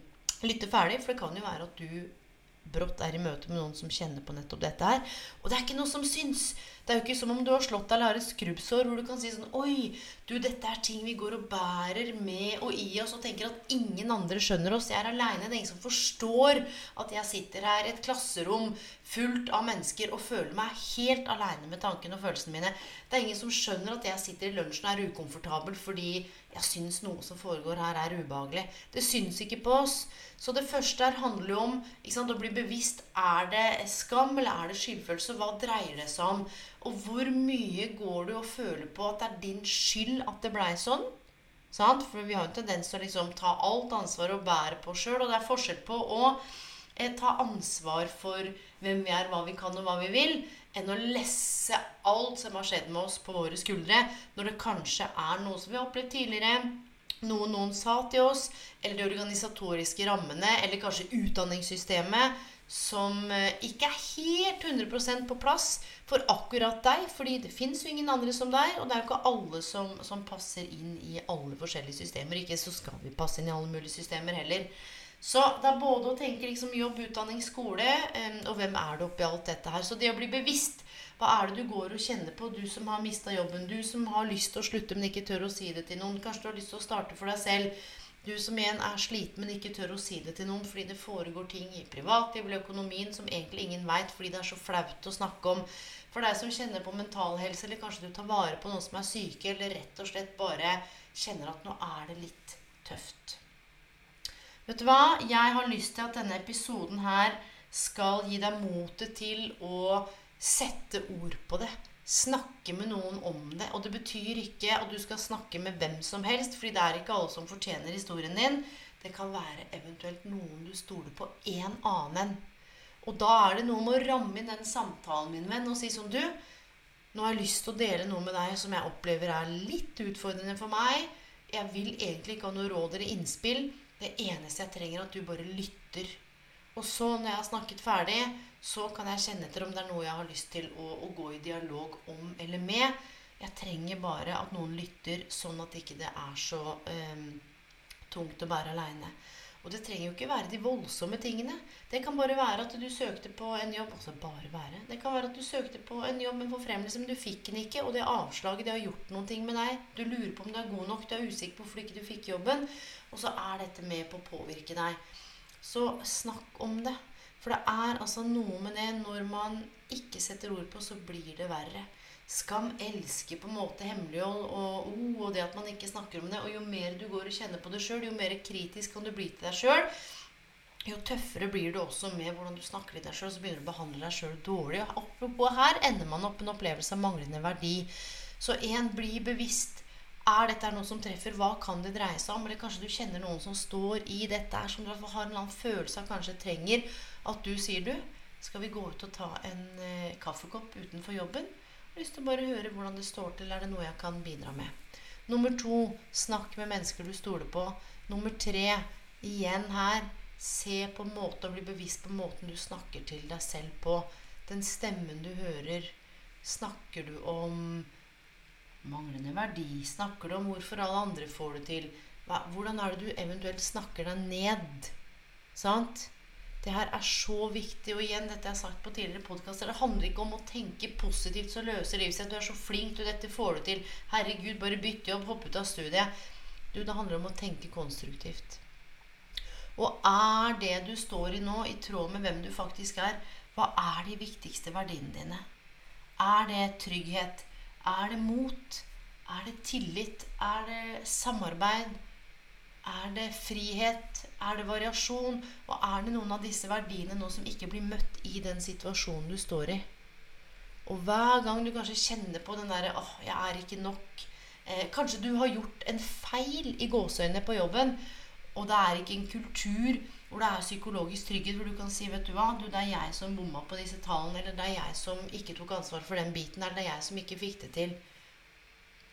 lytte 0.47 0.71
ferdig. 0.73 1.03
For 1.03 1.13
det 1.13 1.21
kan 1.21 1.37
jo 1.37 1.45
være 1.45 1.69
at 1.69 1.83
du 1.83 2.73
brått 2.73 3.03
er 3.05 3.19
i 3.19 3.21
møte 3.21 3.51
med 3.51 3.59
noen 3.59 3.75
som 3.77 3.93
kjenner 3.93 4.25
på 4.25 4.35
nettopp 4.37 4.63
dette 4.63 4.89
her. 4.89 5.03
Og 5.43 5.51
det 5.51 5.59
er 5.59 5.67
ikke 5.67 5.77
noe 5.77 5.91
som 5.91 6.07
syns. 6.07 6.53
Det 6.83 6.91
er 6.91 6.99
jo 6.99 7.03
ikke 7.05 7.15
som 7.15 7.31
om 7.31 7.45
du 7.47 7.53
har 7.53 7.63
slått 7.63 7.87
deg 7.87 7.95
eller 7.95 8.11
har 8.11 8.19
et 8.19 8.25
skrubbsår 8.27 8.89
hvor 8.89 8.99
du 8.99 9.07
kan 9.07 9.21
si 9.23 9.31
sånn 9.31 9.53
Oi, 9.55 9.93
du, 10.27 10.35
dette 10.43 10.67
er 10.67 10.81
ting 10.83 11.05
vi 11.07 11.15
går 11.19 11.37
og 11.37 11.45
bærer 11.51 12.11
med 12.19 12.65
og 12.65 12.75
i 12.75 12.89
oss 13.03 13.15
og 13.15 13.23
tenker 13.23 13.47
at 13.47 13.75
ingen 13.75 14.11
andre 14.11 14.41
skjønner 14.43 14.75
oss. 14.75 14.89
Jeg 14.91 14.99
er 14.99 15.13
aleine. 15.13 15.45
Det 15.45 15.53
er 15.53 15.61
ingen 15.61 15.71
som 15.71 15.83
forstår 15.83 16.63
at 17.05 17.15
jeg 17.15 17.29
sitter 17.29 17.69
her 17.69 17.87
i 17.87 17.93
et 17.93 18.03
klasserom 18.03 18.73
fullt 19.13 19.53
av 19.55 19.67
mennesker 19.69 20.11
og 20.15 20.23
føler 20.25 20.55
meg 20.59 20.75
helt 20.97 21.31
aleine 21.31 21.71
med 21.71 21.83
tankene 21.85 22.19
og 22.19 22.25
følelsene 22.25 22.57
mine. 22.57 22.75
Det 23.07 23.19
er 23.19 23.27
ingen 23.29 23.39
som 23.39 23.53
skjønner 23.55 23.99
at 23.99 24.09
jeg 24.09 24.25
sitter 24.27 24.51
i 24.51 24.57
lunsjen 24.59 24.89
og 24.89 24.93
er 24.95 25.13
ukomfortabel 25.13 25.79
fordi 25.79 26.13
jeg 26.53 26.67
syns 26.67 26.99
noe 27.01 27.23
som 27.25 27.39
foregår 27.41 27.79
her, 27.81 27.97
er 27.97 28.19
ubehagelig. 28.19 28.67
Det 28.93 29.05
syns 29.05 29.39
ikke 29.41 29.63
på 29.65 29.73
oss. 29.85 30.03
Så 30.37 30.53
det 30.53 30.67
første 30.69 31.07
her 31.07 31.17
handler 31.23 31.55
jo 31.55 31.61
om 31.63 31.79
sant, 32.13 32.33
å 32.33 32.37
bli 32.41 32.51
bevisst. 32.53 33.05
Er 33.17 33.49
det 33.53 33.89
skam, 33.89 34.37
eller 34.37 34.65
er 34.65 34.73
det 34.73 34.81
skyldfølelse? 34.81 35.39
Hva 35.39 35.55
dreier 35.63 35.97
det 35.97 36.11
seg 36.13 36.29
om? 36.29 36.45
Og 36.89 36.95
hvor 37.05 37.29
mye 37.31 37.89
går 37.99 38.29
du 38.29 38.37
og 38.39 38.47
føler 38.49 38.89
på 38.95 39.09
at 39.09 39.21
det 39.21 39.29
er 39.29 39.43
din 39.43 39.61
skyld 39.67 40.25
at 40.27 40.41
det 40.43 40.53
blei 40.55 40.73
sånn? 40.81 41.05
Sant? 41.73 42.05
For 42.11 42.27
vi 42.27 42.37
har 42.37 42.45
jo 42.45 42.51
en 42.51 42.59
tendens 42.61 42.91
til 42.91 42.99
å 42.99 43.03
liksom 43.05 43.31
ta 43.39 43.55
alt 43.65 43.95
ansvar 43.97 44.35
og 44.35 44.45
bære 44.47 44.81
på 44.85 44.95
sjøl. 44.99 45.23
Og 45.23 45.31
det 45.31 45.39
er 45.39 45.47
forskjell 45.47 45.81
på 45.87 45.97
å 45.97 46.23
eh, 46.35 47.15
ta 47.19 47.39
ansvar 47.45 48.11
for 48.11 48.51
hvem 48.83 49.05
vi 49.07 49.15
er, 49.15 49.31
hva 49.31 49.45
vi 49.47 49.57
kan 49.57 49.77
og 49.79 49.87
hva 49.87 49.97
vi 50.03 50.11
vil, 50.13 50.43
enn 50.77 50.91
å 50.91 50.99
lesse 50.99 51.79
alt 52.09 52.41
som 52.41 52.57
har 52.59 52.67
skjedd 52.67 52.91
med 52.91 53.05
oss, 53.05 53.19
på 53.23 53.35
våre 53.37 53.59
skuldre, 53.61 54.03
når 54.37 54.51
det 54.51 54.61
kanskje 54.61 55.09
er 55.09 55.45
noe 55.45 55.61
som 55.61 55.73
vi 55.73 55.79
har 55.79 55.87
opplevd 55.87 56.11
tidligere, 56.13 56.73
noe 57.29 57.47
noen 57.51 57.73
sa 57.77 58.01
til 58.11 58.27
oss, 58.27 58.49
eller 58.83 58.99
de 58.99 59.07
organisatoriske 59.07 60.09
rammene, 60.09 60.57
eller 60.65 60.81
kanskje 60.83 61.11
utdanningssystemet, 61.15 62.41
som 62.73 63.27
eh, 63.29 63.53
ikke 63.69 63.85
er 63.85 63.99
helt 64.01 64.63
100% 64.65 65.27
på 65.29 65.37
plass 65.37 65.83
for 66.09 66.25
akkurat 66.33 66.81
deg. 66.85 67.05
fordi 67.13 67.37
det 67.45 67.53
fins 67.53 67.85
jo 67.85 67.91
ingen 67.93 68.09
andre 68.09 68.33
som 68.33 68.51
deg, 68.53 68.79
og 68.81 68.89
det 68.89 68.97
er 68.97 69.03
jo 69.03 69.09
ikke 69.11 69.29
alle 69.29 69.61
som, 69.67 69.93
som, 70.01 70.25
passer 70.25 70.65
inn 70.65 70.97
i 71.05 71.21
alle 71.29 71.59
forskjellige 71.61 72.01
systemer. 72.01 72.41
Ikke 72.41 72.57
så 72.57 72.73
skal 72.73 72.97
vi 73.05 73.13
passe 73.13 73.43
inn 73.43 73.51
i 73.51 73.53
alle 73.53 73.69
mulige 73.69 73.93
systemer 73.93 74.41
heller. 74.41 74.65
Så 75.23 75.43
det 75.61 75.69
er 75.69 75.79
både 75.79 76.11
å 76.11 76.19
tenke 76.19 76.49
liksom 76.49 76.73
jobb, 76.75 76.97
utdanning, 77.05 77.43
skole, 77.45 77.85
um, 78.17 78.39
og 78.51 78.57
hvem 78.59 78.73
er 78.75 78.97
det 78.99 79.05
oppi 79.07 79.27
alt 79.27 79.53
dette 79.53 79.71
her. 79.71 79.85
Så 79.87 80.01
det 80.01 80.11
å 80.11 80.17
bli 80.17 80.27
bevisst 80.33 80.81
hva 81.21 81.37
er 81.39 81.53
det 81.53 81.63
du 81.63 81.69
går 81.71 81.93
og 81.95 82.03
kjenner 82.03 82.33
på, 82.35 82.49
du 82.51 82.65
som 82.67 82.89
har 82.91 83.05
mista 83.05 83.31
jobben, 83.31 83.69
du 83.71 83.79
som 83.87 84.09
har 84.11 84.27
lyst 84.27 84.57
til 84.57 84.65
å 84.65 84.67
slutte, 84.67 84.97
men 84.97 85.07
ikke 85.13 85.23
tør 85.29 85.45
å 85.47 85.53
si 85.53 85.69
det 85.77 85.85
til 85.87 86.01
noen. 86.01 86.19
Kanskje 86.25 86.43
du 86.43 86.49
har 86.49 86.57
lyst 86.57 86.73
til 86.73 86.81
å 86.81 86.87
starte 86.89 87.15
for 87.21 87.31
deg 87.31 87.39
selv. 87.39 87.85
Du 88.23 88.37
som 88.39 88.59
igjen 88.59 88.79
er 88.79 89.01
sliten, 89.03 89.43
men 89.43 89.57
ikke 89.57 89.73
tør 89.75 89.97
å 89.97 89.99
si 89.99 90.21
det 90.23 90.37
til 90.39 90.47
noen 90.47 90.63
fordi 90.63 90.85
det 90.93 90.99
foregår 91.01 91.49
ting 91.51 91.73
i 91.75 91.83
privatlivet 91.91 92.47
eller 92.47 92.63
økonomien 92.63 93.11
som 93.15 93.27
egentlig 93.27 93.65
ingen 93.67 93.87
veit 93.89 94.15
fordi 94.15 94.31
det 94.31 94.39
er 94.39 94.49
så 94.53 94.59
flaut 94.61 95.09
å 95.11 95.15
snakke 95.17 95.55
om. 95.57 95.65
For 96.15 96.23
deg 96.23 96.39
som 96.39 96.53
kjenner 96.55 96.85
på 96.85 96.95
mental 96.95 97.35
helse, 97.41 97.67
eller 97.67 97.81
kanskje 97.83 98.07
du 98.07 98.15
tar 98.15 98.29
vare 98.29 98.61
på 98.63 98.71
noen 98.71 98.85
som 98.85 99.01
er 99.01 99.09
syke, 99.09 99.51
eller 99.51 99.75
rett 99.75 100.03
og 100.05 100.11
slett 100.13 100.37
bare 100.39 100.77
kjenner 101.11 101.51
at 101.51 101.67
nå 101.67 101.75
er 101.89 102.11
det 102.13 102.19
litt 102.21 102.57
tøft. 102.87 103.39
Vet 104.69 104.79
du 104.79 104.87
hva? 104.87 105.19
Jeg 105.27 105.57
har 105.57 105.71
lyst 105.73 105.97
til 105.97 106.07
at 106.07 106.21
denne 106.21 106.39
episoden 106.39 107.03
her 107.03 107.35
skal 107.75 108.23
gi 108.31 108.39
deg 108.39 108.61
motet 108.63 109.17
til 109.19 109.49
å 109.65 110.05
sette 110.39 111.03
ord 111.19 111.35
på 111.49 111.59
det 111.59 111.71
snakke 112.05 112.75
med 112.77 112.91
noen 112.91 113.19
om 113.29 113.43
det. 113.55 113.69
Og 113.73 113.83
det 113.85 113.93
betyr 113.95 114.41
ikke 114.43 114.77
at 114.77 114.91
du 114.91 114.99
skal 115.01 115.21
snakke 115.21 115.61
med 115.63 115.79
hvem 115.81 116.01
som 116.05 116.25
helst, 116.27 116.57
fordi 116.59 116.75
det 116.77 116.85
er 116.85 117.01
ikke 117.01 117.17
alle 117.17 117.33
som 117.33 117.49
fortjener 117.51 117.93
historien 117.95 118.37
din. 118.37 118.63
Det 119.03 119.13
kan 119.15 119.33
være 119.35 119.69
eventuelt 119.75 120.25
noen 120.31 120.65
du 120.67 120.75
stoler 120.79 121.11
på 121.19 121.29
en 121.57 121.77
annen 121.83 122.23
enn. 122.25 122.35
Og 123.11 123.17
da 123.19 123.33
er 123.49 123.59
det 123.59 123.67
noe 123.67 123.83
med 123.83 123.97
å 123.99 124.03
ramme 124.05 124.39
inn 124.39 124.51
den 124.51 124.67
samtalen, 124.67 125.33
min 125.35 125.49
venn, 125.51 125.67
og 125.71 125.79
si 125.79 125.91
som 125.91 126.11
du 126.11 126.23
Nå 127.13 127.27
har 127.27 127.35
jeg 127.35 127.43
lyst 127.43 127.67
til 127.67 127.75
å 127.75 127.77
dele 127.77 128.05
noe 128.09 128.25
med 128.25 128.33
deg 128.33 128.55
som 128.57 128.73
jeg 128.73 128.89
opplever 128.89 129.29
er 129.29 129.51
litt 129.69 129.99
utfordrende 130.01 130.55
for 130.57 130.73
meg. 130.73 131.03
Jeg 131.53 131.69
vil 131.75 131.91
egentlig 131.99 132.39
ikke 132.39 132.49
ha 132.49 132.57
noe 132.57 132.71
råd 132.73 132.95
eller 132.97 133.11
innspill. 133.13 133.67
Det 133.99 134.15
eneste 134.25 134.63
jeg 134.63 134.73
trenger, 134.73 135.03
er 135.03 135.05
at 135.05 135.19
du 135.19 135.27
bare 135.29 135.45
lytter. 135.45 136.09
Og 136.75 136.85
så, 136.85 137.09
når 137.19 137.29
jeg 137.29 137.39
har 137.39 137.49
snakket 137.49 137.85
ferdig, 137.85 138.21
så 138.63 138.87
kan 138.95 139.11
jeg 139.13 139.25
kjenne 139.27 139.49
etter 139.49 139.67
om 139.67 139.73
det 139.75 139.83
er 139.83 139.91
noe 139.91 140.07
jeg 140.07 140.19
har 140.21 140.29
lyst 140.29 140.53
til 140.55 140.71
å, 140.79 140.89
å 141.05 141.11
gå 141.17 141.33
i 141.35 141.43
dialog 141.45 141.99
om 142.13 142.33
eller 142.41 142.63
med. 142.63 143.03
Jeg 143.43 143.57
trenger 143.59 144.01
bare 144.01 144.37
at 144.39 144.53
noen 144.55 144.77
lytter, 144.79 145.27
sånn 145.33 145.61
at 145.65 145.75
ikke 145.75 145.99
det 145.99 146.09
ikke 146.09 146.27
er 146.31 146.37
så 146.39 146.63
um, 146.79 147.25
tungt 148.13 148.45
å 148.45 148.49
bære 148.49 148.73
aleine. 148.73 149.11
Og 149.63 149.71
det 149.71 149.83
trenger 149.87 150.09
jo 150.09 150.13
ikke 150.17 150.27
være 150.31 150.51
de 150.51 150.59
voldsomme 150.63 151.19
tingene. 151.23 151.55
Det 151.91 152.01
kan 152.03 152.17
bare 152.19 152.35
være 152.35 152.65
at 152.65 152.73
du 152.83 152.87
søkte 152.91 153.31
på 153.39 153.53
en 153.55 153.75
jobb 153.75 153.93
Altså 153.95 154.15
bare 154.19 154.49
være. 154.51 154.81
Det 154.89 154.99
kan 155.03 155.15
være 155.15 155.29
at 155.31 155.37
du 155.39 155.43
søkte 155.47 155.79
på 155.79 156.01
en 156.07 156.19
jobb 156.23 156.41
med 156.41 156.51
forfremmelse, 156.51 156.99
men 156.99 157.11
du 157.11 157.15
fikk 157.19 157.45
den 157.47 157.61
ikke. 157.61 157.85
Og 157.87 157.95
det 157.95 158.03
avslaget 158.03 158.67
det 158.67 158.75
har 158.75 158.83
gjort 158.83 159.13
noen 159.15 159.29
ting 159.31 159.47
med 159.47 159.59
deg. 159.59 159.85
Du 159.95 160.03
lurer 160.03 160.33
på 160.35 160.47
om 160.47 160.55
du 160.55 160.59
er 160.59 160.73
god 160.73 160.91
nok, 160.91 161.07
du 161.07 161.15
er 161.15 161.29
usikker 161.29 161.61
på 161.61 161.67
hvorfor 161.67 161.83
ikke 161.85 162.01
du 162.01 162.09
fikk 162.09 162.33
jobben. 162.33 162.67
Og 163.13 163.23
så 163.23 163.31
er 163.31 163.63
dette 163.63 163.87
med 163.87 164.09
på 164.11 164.19
å 164.19 164.27
påvirke 164.33 164.75
deg. 164.79 164.99
Så 165.63 165.87
snakk 166.05 166.61
om 166.65 166.81
det. 166.85 166.95
For 167.43 167.55
det 167.55 167.63
er 167.71 167.99
altså 168.03 168.23
noe 168.27 168.61
med 168.63 168.77
det 168.79 168.89
når 169.01 169.25
man 169.27 169.59
ikke 169.93 170.21
setter 170.23 170.53
ord 170.55 170.69
på, 170.71 170.83
så 170.83 170.97
blir 171.09 171.35
det 171.39 171.49
verre. 171.51 171.85
Skam 172.33 172.71
elsker 172.81 173.41
på 173.41 173.49
en 173.51 173.57
måte 173.59 173.85
hemmelighold 173.85 174.45
og, 174.47 174.87
oh, 174.89 175.25
og 175.27 175.35
det 175.35 175.43
at 175.45 175.57
man 175.59 175.67
ikke 175.69 175.91
snakker 175.91 176.23
om 176.23 176.31
det. 176.31 176.41
Og 176.41 176.55
jo 176.55 176.63
mer 176.65 176.97
du 176.99 177.09
går 177.11 177.29
og 177.29 177.37
kjenner 177.37 177.63
på 177.63 177.73
det 177.73 177.83
sjøl, 177.83 178.07
jo 178.07 178.15
mer 178.17 178.35
kritisk 178.47 178.95
kan 178.95 179.07
du 179.07 179.13
bli 179.15 179.29
til 179.33 179.49
deg 179.49 179.59
sjøl. 179.59 179.85
Jo 180.89 180.97
tøffere 181.07 181.47
blir 181.51 181.75
du 181.75 181.79
også 181.83 182.11
med 182.17 182.33
hvordan 182.33 182.57
du 182.59 182.63
snakker 182.65 182.97
til 182.97 183.07
deg 183.07 183.19
sjøl. 183.19 183.31
Så 183.35 183.43
begynner 183.43 183.63
du 183.63 183.67
å 183.67 183.73
behandle 183.73 184.07
deg 184.07 184.17
sjøl 184.17 184.39
dårlig. 184.47 184.83
Og 185.29 185.47
her 185.59 185.83
ender 185.91 186.11
man 186.11 186.27
opp 186.27 186.43
en 186.43 186.55
opplevelse 186.55 186.97
av 186.97 187.03
manglende 187.05 187.43
verdi. 187.45 187.77
Så 188.43 188.57
én, 188.59 188.91
bli 188.97 189.21
bevisst. 189.23 189.82
Er 190.23 190.47
dette 190.47 190.69
noe 190.71 190.87
som 190.87 191.01
treffer? 191.03 191.35
Hva 191.35 191.57
kan 191.63 191.81
det 191.83 191.97
dreie 191.97 192.19
seg 192.23 192.37
om? 192.37 192.45
Eller 192.47 192.61
kanskje 192.61 192.85
du 192.85 192.93
kjenner 192.95 193.23
noen 193.23 193.41
som 193.43 193.57
står 193.59 194.05
i 194.07 194.29
dette 194.31 194.61
som 194.71 194.87
du 194.87 194.91
har 194.93 195.27
en 195.27 195.49
følelse 195.51 195.99
av 195.99 196.11
kanskje 196.11 196.37
trenger 196.39 196.85
at 197.27 197.43
du 197.43 197.57
sier 197.59 197.83
du, 197.83 197.95
skal 198.43 198.63
vi 198.63 198.71
gå 198.75 198.83
ut 198.91 199.03
og 199.07 199.13
ta 199.15 199.29
en 199.47 199.65
eh, 199.83 200.15
kaffekopp 200.23 200.77
utenfor 200.79 201.15
jobben? 201.15 201.47
Jeg 201.47 201.95
har 201.95 202.03
lyst 202.05 202.15
til 202.17 202.23
å 202.23 202.29
bare 202.31 202.47
høre 202.47 202.71
hvordan 202.75 202.99
det 202.99 203.07
står 203.07 203.35
til. 203.39 203.51
Er 203.51 203.63
det 203.63 203.71
noe 203.73 203.83
jeg 203.85 203.99
kan 204.01 204.23
bidra 204.23 204.55
med? 204.55 204.99
Nummer 205.31 205.55
to 205.59 205.85
snakk 206.11 206.55
med 206.59 206.71
mennesker 206.71 207.07
du 207.07 207.13
stoler 207.15 207.49
på. 207.51 207.67
Nummer 208.11 208.35
tre 208.39 208.79
igjen 209.27 209.67
her 209.75 210.07
se 210.43 210.85
på 210.95 211.07
en 211.07 211.15
måte 211.15 211.47
og 211.49 211.55
bli 211.55 211.67
bevisst 211.67 212.03
på 212.07 212.15
måten 212.15 212.51
du 212.51 212.57
snakker 212.59 213.05
til 213.07 213.27
deg 213.31 213.43
selv 213.43 213.75
på. 213.83 213.99
Den 214.49 214.63
stemmen 214.67 215.23
du 215.23 215.31
hører. 215.39 215.87
Snakker 216.43 217.07
du 217.11 217.19
om 217.31 217.85
manglende 218.91 219.35
verdi? 219.37 219.85
Snakker 219.87 220.31
du 220.31 220.39
om 220.39 220.49
hvorfor 220.51 220.83
alle 220.83 221.05
andre 221.07 221.29
får 221.31 221.59
det 221.59 221.63
til? 221.69 221.93
Hvordan 222.27 222.81
er 222.81 222.95
det 222.95 223.05
du 223.05 223.21
eventuelt 223.21 223.63
snakker 223.63 224.09
deg 224.09 224.27
ned? 224.31 224.91
Sant? 225.55 226.09
Det 226.63 226.71
her 226.71 226.93
er 226.95 227.03
så 227.03 227.49
viktig. 227.51 227.97
Og 227.97 228.03
igjen, 228.05 228.29
dette 228.31 228.47
jeg 228.47 228.55
har 228.55 228.61
sagt 228.61 228.83
på 228.85 228.93
tidligere 228.95 229.27
podkaster, 229.27 229.69
det 229.69 229.81
handler 229.81 230.09
ikke 230.09 230.25
om 230.25 230.37
å 230.37 230.45
tenke 230.49 230.93
positivt 231.01 231.51
så 231.55 231.65
løser 231.67 231.99
livet 231.99 232.17
seg. 232.17 232.31
Du 232.31 232.39
er 232.39 232.47
så 232.47 232.55
flink, 232.57 232.95
du, 232.97 233.03
dette 233.07 233.31
får 233.31 233.59
du 233.59 233.65
til. 233.73 233.85
Herregud, 234.15 234.61
bare 234.63 234.79
bytt 234.83 235.11
jobb, 235.11 235.27
hopp 235.31 235.47
ut 235.49 235.59
av 235.59 235.67
studiet. 235.69 236.27
Du, 236.73 236.85
det 236.85 236.95
handler 236.95 237.19
om 237.19 237.29
å 237.29 237.37
tenke 237.37 237.71
konstruktivt. 237.73 238.61
Og 239.81 240.05
er 240.07 240.59
det 240.61 240.75
du 240.87 240.95
står 240.99 241.39
i 241.39 241.43
nå, 241.43 241.65
i 241.67 241.79
tråd 241.83 242.13
med 242.15 242.27
hvem 242.27 242.43
du 242.45 242.51
faktisk 242.55 243.01
er? 243.03 243.19
Hva 243.57 243.73
er 243.77 244.05
de 244.07 244.19
viktigste 244.21 244.73
verdiene 244.73 245.11
dine? 245.17 245.41
Er 246.23 246.47
det 246.49 246.67
trygghet? 246.85 247.43
Er 247.87 248.09
det 248.11 248.19
mot? 248.19 248.85
Er 249.29 249.45
det 249.47 249.63
tillit? 249.65 250.27
Er 250.41 250.67
det 250.67 251.09
samarbeid? 251.09 251.95
Er 252.87 253.15
det 253.15 253.35
frihet? 253.35 254.27
Er 254.41 254.57
det 254.57 254.67
variasjon? 254.67 255.43
Og 255.67 255.89
er 255.89 256.05
det 256.05 256.15
noen 256.15 256.33
av 256.35 256.43
disse 256.43 256.71
verdiene 256.71 257.19
nå 257.19 257.31
som 257.31 257.47
ikke 257.47 257.71
blir 257.71 257.83
møtt 257.87 258.23
i 258.27 258.41
den 258.45 258.61
situasjonen 258.63 259.31
du 259.31 259.39
står 259.39 259.75
i? 259.75 259.81
Og 260.91 261.03
hver 261.07 261.43
gang 261.47 261.63
du 261.65 261.71
kanskje 261.75 261.99
kjenner 261.99 262.43
på 262.43 262.57
den 262.59 262.71
derre 262.71 262.93
'Åh, 262.95 263.13
jeg 263.27 263.51
er 263.51 263.59
ikke 263.59 263.83
nok'. 263.83 264.27
Eh, 264.67 264.91
kanskje 264.91 265.23
du 265.23 265.37
har 265.37 265.47
gjort 265.47 265.85
en 265.87 265.99
feil 265.99 266.77
i 266.79 266.89
gåseøynene 266.89 267.45
på 267.47 267.53
jobben, 267.53 267.99
og 268.55 268.67
det 268.67 268.75
er 268.75 268.95
ikke 268.97 269.15
en 269.15 269.27
kultur 269.27 269.95
hvor 270.33 270.41
det 270.41 270.49
er 270.49 270.65
psykologisk 270.65 271.29
trygghet, 271.29 271.59
hvor 271.59 271.69
du 271.69 271.77
kan 271.77 271.91
si 271.93 272.07
'Vet 272.09 272.25
du 272.27 272.33
hva, 272.33 272.57
du, 272.57 272.65
det 272.65 272.81
er 272.81 272.89
jeg 272.89 273.15
som 273.15 273.37
bomma 273.37 273.61
på 273.69 273.77
disse 273.77 273.99
tallene', 274.01 274.39
eller 274.41 274.57
'det 274.57 274.65
er 274.65 274.79
jeg 274.79 274.97
som 274.97 275.19
ikke 275.33 275.55
tok 275.59 275.75
ansvar 275.77 276.01
for 276.01 276.15
den 276.17 276.33
biten', 276.33 276.63
eller 276.63 276.75
'det 276.75 276.87
er 276.87 276.95
jeg 276.95 277.03
som 277.09 277.19
ikke 277.19 277.39
fikk 277.39 277.61
det 277.61 277.71
til'. 277.77 277.95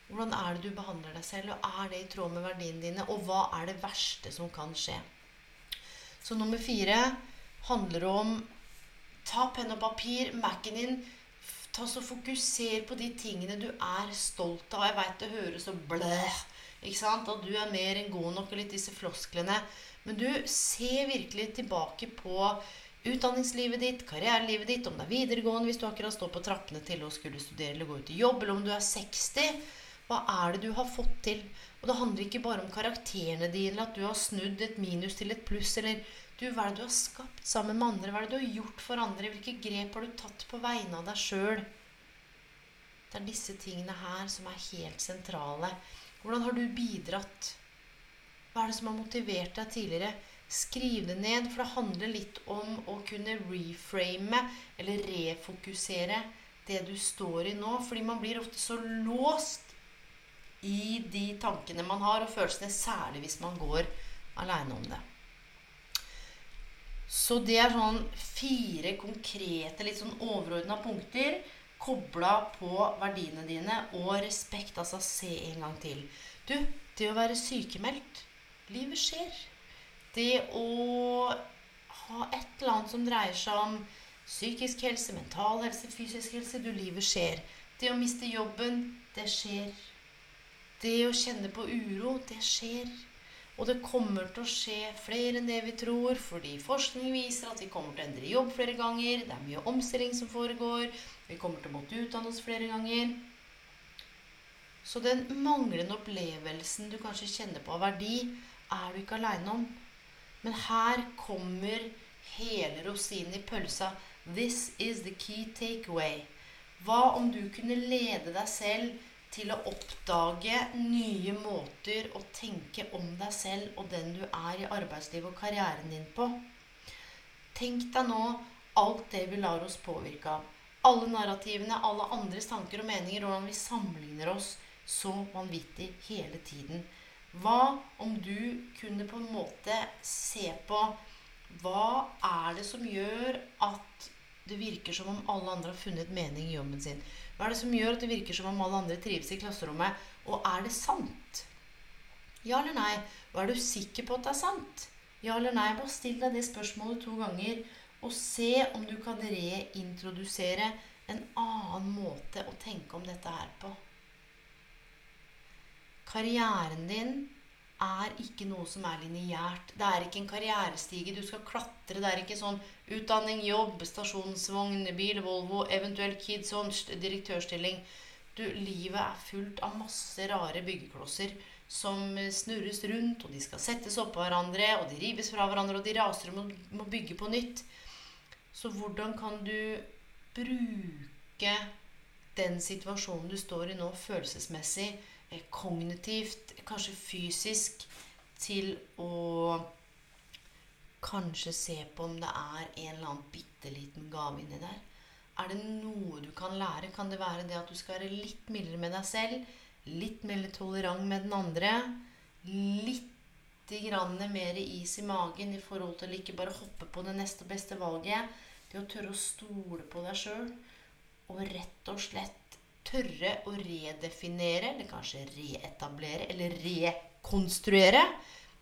Hvordan 0.08 0.32
er 0.32 0.54
det 0.54 0.62
du 0.62 0.70
behandler 0.74 1.12
deg 1.14 1.24
selv, 1.24 1.50
og 1.50 1.58
er 1.82 1.88
det 1.88 2.00
i 2.00 2.08
tråd 2.14 2.32
med 2.32 2.42
verdiene 2.42 2.82
dine? 2.82 3.08
Og 3.08 3.20
hva 3.28 3.60
er 3.60 3.66
det 3.66 3.82
verste 3.82 4.32
som 4.32 4.48
kan 4.50 4.74
skje? 4.74 4.96
Så 6.22 6.34
nummer 6.34 6.58
fire 6.58 7.16
handler 7.68 8.06
om 8.08 8.48
ta 9.24 9.50
penn 9.54 9.70
og 9.70 9.78
papir, 9.80 10.32
Mac-en 10.34 10.74
din. 10.74 11.04
Ta 11.72 11.86
så 11.86 12.00
Fokuser 12.00 12.82
på 12.88 12.94
de 12.94 13.12
tingene 13.14 13.60
du 13.60 13.68
er 13.68 14.10
stolt 14.12 14.74
av. 14.74 14.86
Jeg 14.88 14.96
veit 14.96 15.20
det 15.20 15.30
høres 15.30 15.68
så 15.68 15.72
blæh 15.72 16.40
ikke 16.82 16.98
sant? 16.98 17.28
At 17.28 17.44
du 17.44 17.52
er 17.54 17.72
mer 17.72 18.00
enn 18.00 18.12
god 18.12 18.34
nok, 18.34 18.52
og 18.52 18.60
litt 18.60 18.72
disse 18.72 18.92
flosklene. 18.96 19.56
Men 20.04 20.16
du 20.20 20.28
ser 20.48 21.10
virkelig 21.10 21.50
tilbake 21.58 22.08
på 22.18 22.36
utdanningslivet 23.04 23.80
ditt, 23.80 24.06
karrierelivet 24.08 24.68
ditt, 24.68 24.88
om 24.88 24.96
det 24.96 25.06
er 25.06 25.12
videregående, 25.12 25.68
hvis 25.68 25.80
du 25.80 25.86
akkurat 25.88 26.14
står 26.14 26.32
på 26.34 26.42
trappene 26.44 26.80
til 26.84 27.04
å 27.04 27.12
skulle 27.12 27.40
studere 27.40 27.76
eller 27.76 27.88
gå 27.88 28.00
ut 28.00 28.12
i 28.12 28.18
jobb, 28.20 28.42
eller 28.42 28.56
om 28.56 28.64
du 28.64 28.72
er 28.74 28.84
60 28.84 29.60
hva 30.10 30.24
er 30.42 30.56
det 30.56 30.64
du 30.64 30.72
har 30.74 30.88
fått 30.90 31.12
til? 31.22 31.44
Og 31.80 31.84
det 31.86 31.94
handler 32.00 32.24
ikke 32.24 32.42
bare 32.42 32.64
om 32.64 32.72
karakterene 32.74 33.46
dine, 33.52 33.70
eller 33.70 33.84
at 33.84 33.94
du 33.94 34.02
har 34.02 34.16
snudd 34.18 34.58
et 34.64 34.80
minus 34.82 35.14
til 35.20 35.30
et 35.30 35.44
pluss, 35.46 35.76
eller 35.78 36.00
du, 36.40 36.48
hva 36.50 36.64
er 36.64 36.72
det 36.72 36.80
du 36.80 36.86
har 36.88 36.96
skapt 36.96 37.44
sammen 37.46 37.78
med 37.78 37.86
andre? 37.92 38.10
Hva 38.10 38.22
er 38.22 38.26
det 38.26 38.32
du 38.32 38.40
har 38.40 38.56
gjort 38.58 38.82
for 38.82 39.02
andre? 39.04 39.30
Hvilke 39.30 39.54
grep 39.62 39.94
har 39.94 40.06
du 40.08 40.16
tatt 40.18 40.46
på 40.50 40.58
vegne 40.64 40.98
av 40.98 41.06
deg 41.06 41.20
sjøl? 41.20 41.62
Det 43.10 43.20
er 43.20 43.28
disse 43.28 43.54
tingene 43.62 43.94
her 44.02 44.26
som 44.32 44.50
er 44.50 44.58
helt 44.64 45.04
sentrale. 45.04 45.70
Hvordan 46.24 46.42
har 46.48 46.58
du 46.58 46.64
bidratt? 46.74 47.52
Hva 48.52 48.64
er 48.64 48.72
det 48.72 48.76
som 48.80 48.90
har 48.90 48.98
motivert 48.98 49.54
deg 49.58 49.72
tidligere? 49.74 50.10
Skriv 50.50 51.06
det 51.06 51.16
ned, 51.22 51.46
for 51.52 51.62
det 51.62 51.74
handler 51.76 52.10
litt 52.10 52.40
om 52.50 52.80
å 52.90 52.96
kunne 53.06 53.36
reframe 53.46 54.40
eller 54.80 55.04
refokusere 55.06 56.18
det 56.66 56.80
du 56.88 56.96
står 56.98 57.52
i 57.52 57.54
nå. 57.58 57.76
Fordi 57.86 58.02
man 58.06 58.18
blir 58.22 58.40
ofte 58.40 58.58
så 58.58 58.78
låst 58.80 59.70
i 60.66 60.98
de 61.12 61.28
tankene 61.40 61.86
man 61.86 62.02
har, 62.02 62.26
og 62.26 62.34
følelsene, 62.34 62.72
særlig 62.74 63.22
hvis 63.24 63.38
man 63.44 63.54
går 63.60 63.86
aleine 64.42 64.74
om 64.74 64.90
det. 64.90 64.98
Så 67.10 67.40
det 67.42 67.56
er 67.58 67.72
sånn 67.74 68.02
fire 68.14 68.96
konkrete, 68.98 69.86
litt 69.86 69.98
sånn 69.98 70.18
overordna 70.18 70.76
punkter 70.82 71.40
kobla 71.80 72.34
på 72.58 72.74
verdiene 73.00 73.46
dine 73.48 73.78
og 73.98 74.12
respekt. 74.20 74.78
Altså 74.78 75.00
se 75.02 75.30
en 75.52 75.64
gang 75.64 75.78
til. 75.82 76.02
Du, 76.46 76.54
det 76.98 77.08
å 77.10 77.16
være 77.16 77.38
sykemeldt 77.38 78.26
Livet 78.70 78.98
skjer. 79.02 79.38
Det 80.14 80.44
å 80.54 80.66
ha 81.30 82.26
et 82.30 82.60
eller 82.60 82.72
annet 82.72 82.92
som 82.92 83.06
dreier 83.06 83.36
seg 83.36 83.58
om 83.58 83.76
psykisk 84.26 84.84
helse, 84.86 85.14
mental 85.16 85.62
helse, 85.64 85.90
fysisk 85.90 86.36
helse 86.38 86.60
Du, 86.62 86.70
livet 86.74 87.06
skjer. 87.06 87.40
Det 87.80 87.90
å 87.90 87.98
miste 87.98 88.28
jobben, 88.30 88.82
det 89.16 89.26
skjer. 89.30 89.70
Det 90.82 90.98
å 91.06 91.14
kjenne 91.16 91.50
på 91.52 91.66
uro, 91.66 92.18
det 92.28 92.38
skjer. 92.44 92.90
Og 93.60 93.66
det 93.68 93.80
kommer 93.84 94.28
til 94.32 94.44
å 94.44 94.48
skje 94.48 94.92
flere 95.02 95.40
enn 95.40 95.48
det 95.50 95.58
vi 95.66 95.74
tror, 95.76 96.16
fordi 96.16 96.54
forskning 96.62 97.10
viser 97.12 97.50
at 97.50 97.60
vi 97.60 97.68
kommer 97.72 97.92
til 97.96 98.06
å 98.06 98.06
endre 98.06 98.30
jobb 98.30 98.54
flere 98.56 98.76
ganger. 98.78 99.26
Det 99.26 99.34
er 99.34 99.48
mye 99.48 99.64
omstilling 99.68 100.14
som 100.16 100.30
foregår. 100.32 100.86
Vi 101.28 101.36
kommer 101.40 101.60
til 101.60 101.72
å 101.72 101.80
måtte 101.80 101.98
utdanne 102.04 102.30
oss 102.30 102.40
flere 102.44 102.70
ganger. 102.70 103.18
Så 104.84 105.02
den 105.04 105.26
manglende 105.44 105.98
opplevelsen 105.98 106.88
du 106.88 106.96
kanskje 107.02 107.28
kjenner 107.28 107.60
på 107.66 107.74
av 107.76 107.84
verdi, 107.84 108.22
er 108.76 108.92
du 108.92 109.00
ikke 109.02 109.18
aleine 109.18 109.54
om. 109.54 109.66
Men 110.42 110.56
her 110.66 111.04
kommer 111.20 111.86
hele 112.36 112.84
rosinen 112.86 113.36
i 113.36 113.42
pølsa. 113.46 113.92
This 114.24 114.72
is 114.78 115.02
the 115.02 115.14
key 115.14 115.46
takeaway. 115.56 116.22
Hva 116.84 117.14
om 117.16 117.30
du 117.32 117.42
kunne 117.54 117.76
lede 117.76 118.32
deg 118.32 118.48
selv 118.48 119.08
til 119.30 119.52
å 119.54 119.58
oppdage 119.70 120.56
nye 120.74 121.34
måter 121.38 122.08
å 122.18 122.22
tenke 122.34 122.86
om 122.96 123.12
deg 123.20 123.34
selv 123.34 123.78
og 123.78 123.90
den 123.92 124.14
du 124.16 124.24
er 124.26 124.62
i 124.62 124.70
arbeidslivet 124.78 125.28
og 125.30 125.36
karrieren 125.38 125.92
din 125.92 126.06
på. 126.16 126.26
Tenk 127.54 127.90
deg 127.94 128.08
nå 128.08 128.24
alt 128.80 129.04
det 129.12 129.26
vi 129.30 129.38
lar 129.42 129.62
oss 129.66 129.76
påvirke 129.84 130.38
av. 130.38 130.48
Alle 130.88 131.10
narrativene, 131.12 131.82
alle 131.84 132.08
andres 132.16 132.48
tanker 132.48 132.80
og 132.80 132.88
meninger, 132.88 133.24
og 133.26 133.34
hvordan 133.34 133.48
vi 133.50 133.56
sammenligner 133.58 134.30
oss 134.32 134.54
så 134.88 135.12
vanvittig 135.34 135.90
hele 136.06 136.40
tiden. 136.46 136.80
Hva 137.38 137.78
om 138.02 138.16
du 138.22 138.66
kunne 138.80 139.06
på 139.06 139.20
en 139.20 139.30
måte 139.32 139.76
se 140.02 140.50
på 140.66 140.80
hva 141.60 142.06
er 142.26 142.56
det 142.58 142.64
som 142.66 142.82
gjør 142.86 143.38
at 143.66 144.08
det 144.50 144.58
virker 144.58 144.94
som 144.94 145.10
om 145.12 145.20
alle 145.30 145.52
andre 145.52 145.72
har 145.72 145.78
funnet 145.78 146.10
mening 146.14 146.48
i 146.48 146.56
jobben 146.56 146.80
sin? 146.82 147.02
Hva 147.36 147.46
er 147.46 147.54
det 147.54 147.60
som 147.60 147.74
gjør 147.74 147.94
at 147.94 148.02
det 148.02 148.10
virker 148.10 148.36
som 148.36 148.50
om 148.50 148.62
alle 148.64 148.82
andre 148.82 148.98
trives 149.02 149.30
i 149.34 149.38
klasserommet? 149.40 149.98
Og 150.26 150.46
er 150.46 150.66
det 150.66 150.74
sant? 150.74 151.44
Ja 152.46 152.62
eller 152.62 152.74
nei? 152.76 152.94
Og 153.34 153.42
er 153.42 153.50
du 153.50 153.60
sikker 153.60 154.06
på 154.08 154.16
at 154.16 154.26
det 154.26 154.32
er 154.34 154.40
sant? 154.40 154.86
Ja 155.22 155.36
eller 155.36 155.54
nei? 155.54 155.68
Bare 155.78 155.92
still 155.92 156.18
deg 156.22 156.34
det 156.34 156.46
spørsmålet 156.46 157.02
to 157.04 157.14
ganger, 157.20 157.62
og 158.00 158.14
se 158.16 158.54
om 158.74 158.86
du 158.88 158.96
kan 159.04 159.20
reintrodusere 159.20 160.70
en 161.12 161.20
annen 161.36 161.90
måte 161.92 162.46
å 162.48 162.56
tenke 162.62 162.96
om 162.96 163.04
dette 163.04 163.32
her 163.34 163.50
på. 163.60 163.70
Karrieren 166.10 166.88
din 166.90 167.12
er 167.80 168.12
ikke 168.20 168.48
noe 168.50 168.66
som 168.68 168.84
er 168.88 168.98
lineært. 169.04 169.72
Det 169.78 169.86
er 169.86 170.04
ikke 170.04 170.20
en 170.20 170.28
karrierestige 170.28 171.14
du 171.16 171.22
skal 171.24 171.44
klatre. 171.46 172.00
Det 172.02 172.08
er 172.08 172.22
ikke 172.22 172.36
sånn 172.36 172.58
utdanning, 172.96 173.40
jobb, 173.46 173.84
stasjonsvogn, 173.88 174.90
bil, 174.98 175.22
Volvo, 175.24 175.64
eventuelt 175.72 176.20
kids 176.20 176.52
og 176.56 176.72
direktørstilling. 177.00 177.80
Du, 178.36 178.42
livet 178.42 179.00
er 179.00 179.22
fullt 179.24 179.62
av 179.64 179.78
masse 179.78 180.26
rare 180.30 180.62
byggeklosser 180.66 181.32
som 181.70 182.18
snurres 182.34 182.82
rundt, 182.90 183.24
og 183.24 183.32
de 183.32 183.40
skal 183.42 183.62
settes 183.62 183.98
oppå 184.02 184.20
hverandre, 184.24 184.66
og 184.80 184.90
de 184.90 184.98
rives 185.00 185.30
fra 185.30 185.46
hverandre, 185.46 185.78
og 185.78 185.86
de 185.86 185.94
raser 185.94 186.32
og 186.32 186.50
må, 186.74 186.86
bygge 186.90 187.14
på 187.18 187.30
nytt. 187.30 187.62
Så 188.52 188.72
hvordan 188.74 189.14
kan 189.18 189.38
du 189.46 189.78
bruke 190.34 191.54
den 192.36 192.58
situasjonen 192.62 193.30
du 193.30 193.38
står 193.38 193.72
i 193.72 193.78
nå, 193.78 193.88
følelsesmessig, 194.02 194.90
Eh, 194.98 195.19
kognitivt, 195.50 196.56
kanskje 196.66 196.94
fysisk, 196.96 197.84
til 198.40 198.72
å 198.98 199.60
kanskje 201.04 201.52
se 201.54 201.76
på 201.96 202.06
om 202.08 202.16
det 202.20 202.28
er 202.28 202.64
en 202.66 202.94
eller 202.94 203.06
annen 203.12 203.28
bitte 203.32 203.72
liten 203.72 204.08
gave 204.12 204.42
inni 204.42 204.60
der. 204.60 204.78
Er 205.40 205.48
det 205.52 205.60
noe 205.62 206.20
du 206.20 206.30
kan 206.36 206.56
lære? 206.58 206.90
Kan 206.92 207.12
det 207.12 207.20
være 207.20 207.46
det 207.48 207.56
at 207.56 207.70
du 207.70 207.76
skal 207.78 207.98
være 207.98 208.12
litt 208.12 208.50
mildere 208.52 208.80
med 208.80 208.92
deg 208.96 209.06
selv? 209.08 209.54
Litt 209.88 210.24
mer 210.28 210.44
tolerant 210.52 211.06
med 211.08 211.24
den 211.24 211.36
andre? 211.36 211.72
Litt 212.44 213.06
grann 213.70 214.18
mer 214.32 214.56
is 214.58 214.96
i 214.98 215.06
magen 215.06 215.54
i 215.54 215.62
forhold 215.62 215.94
til 216.00 216.10
å 216.10 216.18
ikke 216.18 216.34
bare 216.36 216.56
hoppe 216.56 216.88
på 216.90 217.04
det 217.06 217.14
neste 217.16 217.46
beste 217.48 217.78
valget? 217.80 218.28
Det 218.70 218.80
å 218.80 218.88
tørre 218.90 219.14
å 219.14 219.18
stole 219.18 219.86
på 219.90 220.02
deg 220.04 220.18
sjøl 220.18 220.50
og 221.30 221.40
rett 221.46 221.90
og 221.92 222.02
slett 222.02 222.59
tørre 222.86 223.36
å 223.48 223.54
redefinere, 223.56 224.74
eller 224.74 224.88
kanskje 224.90 225.26
reetablere, 225.34 226.28
eller 226.32 226.56
rekonstruere 226.64 228.04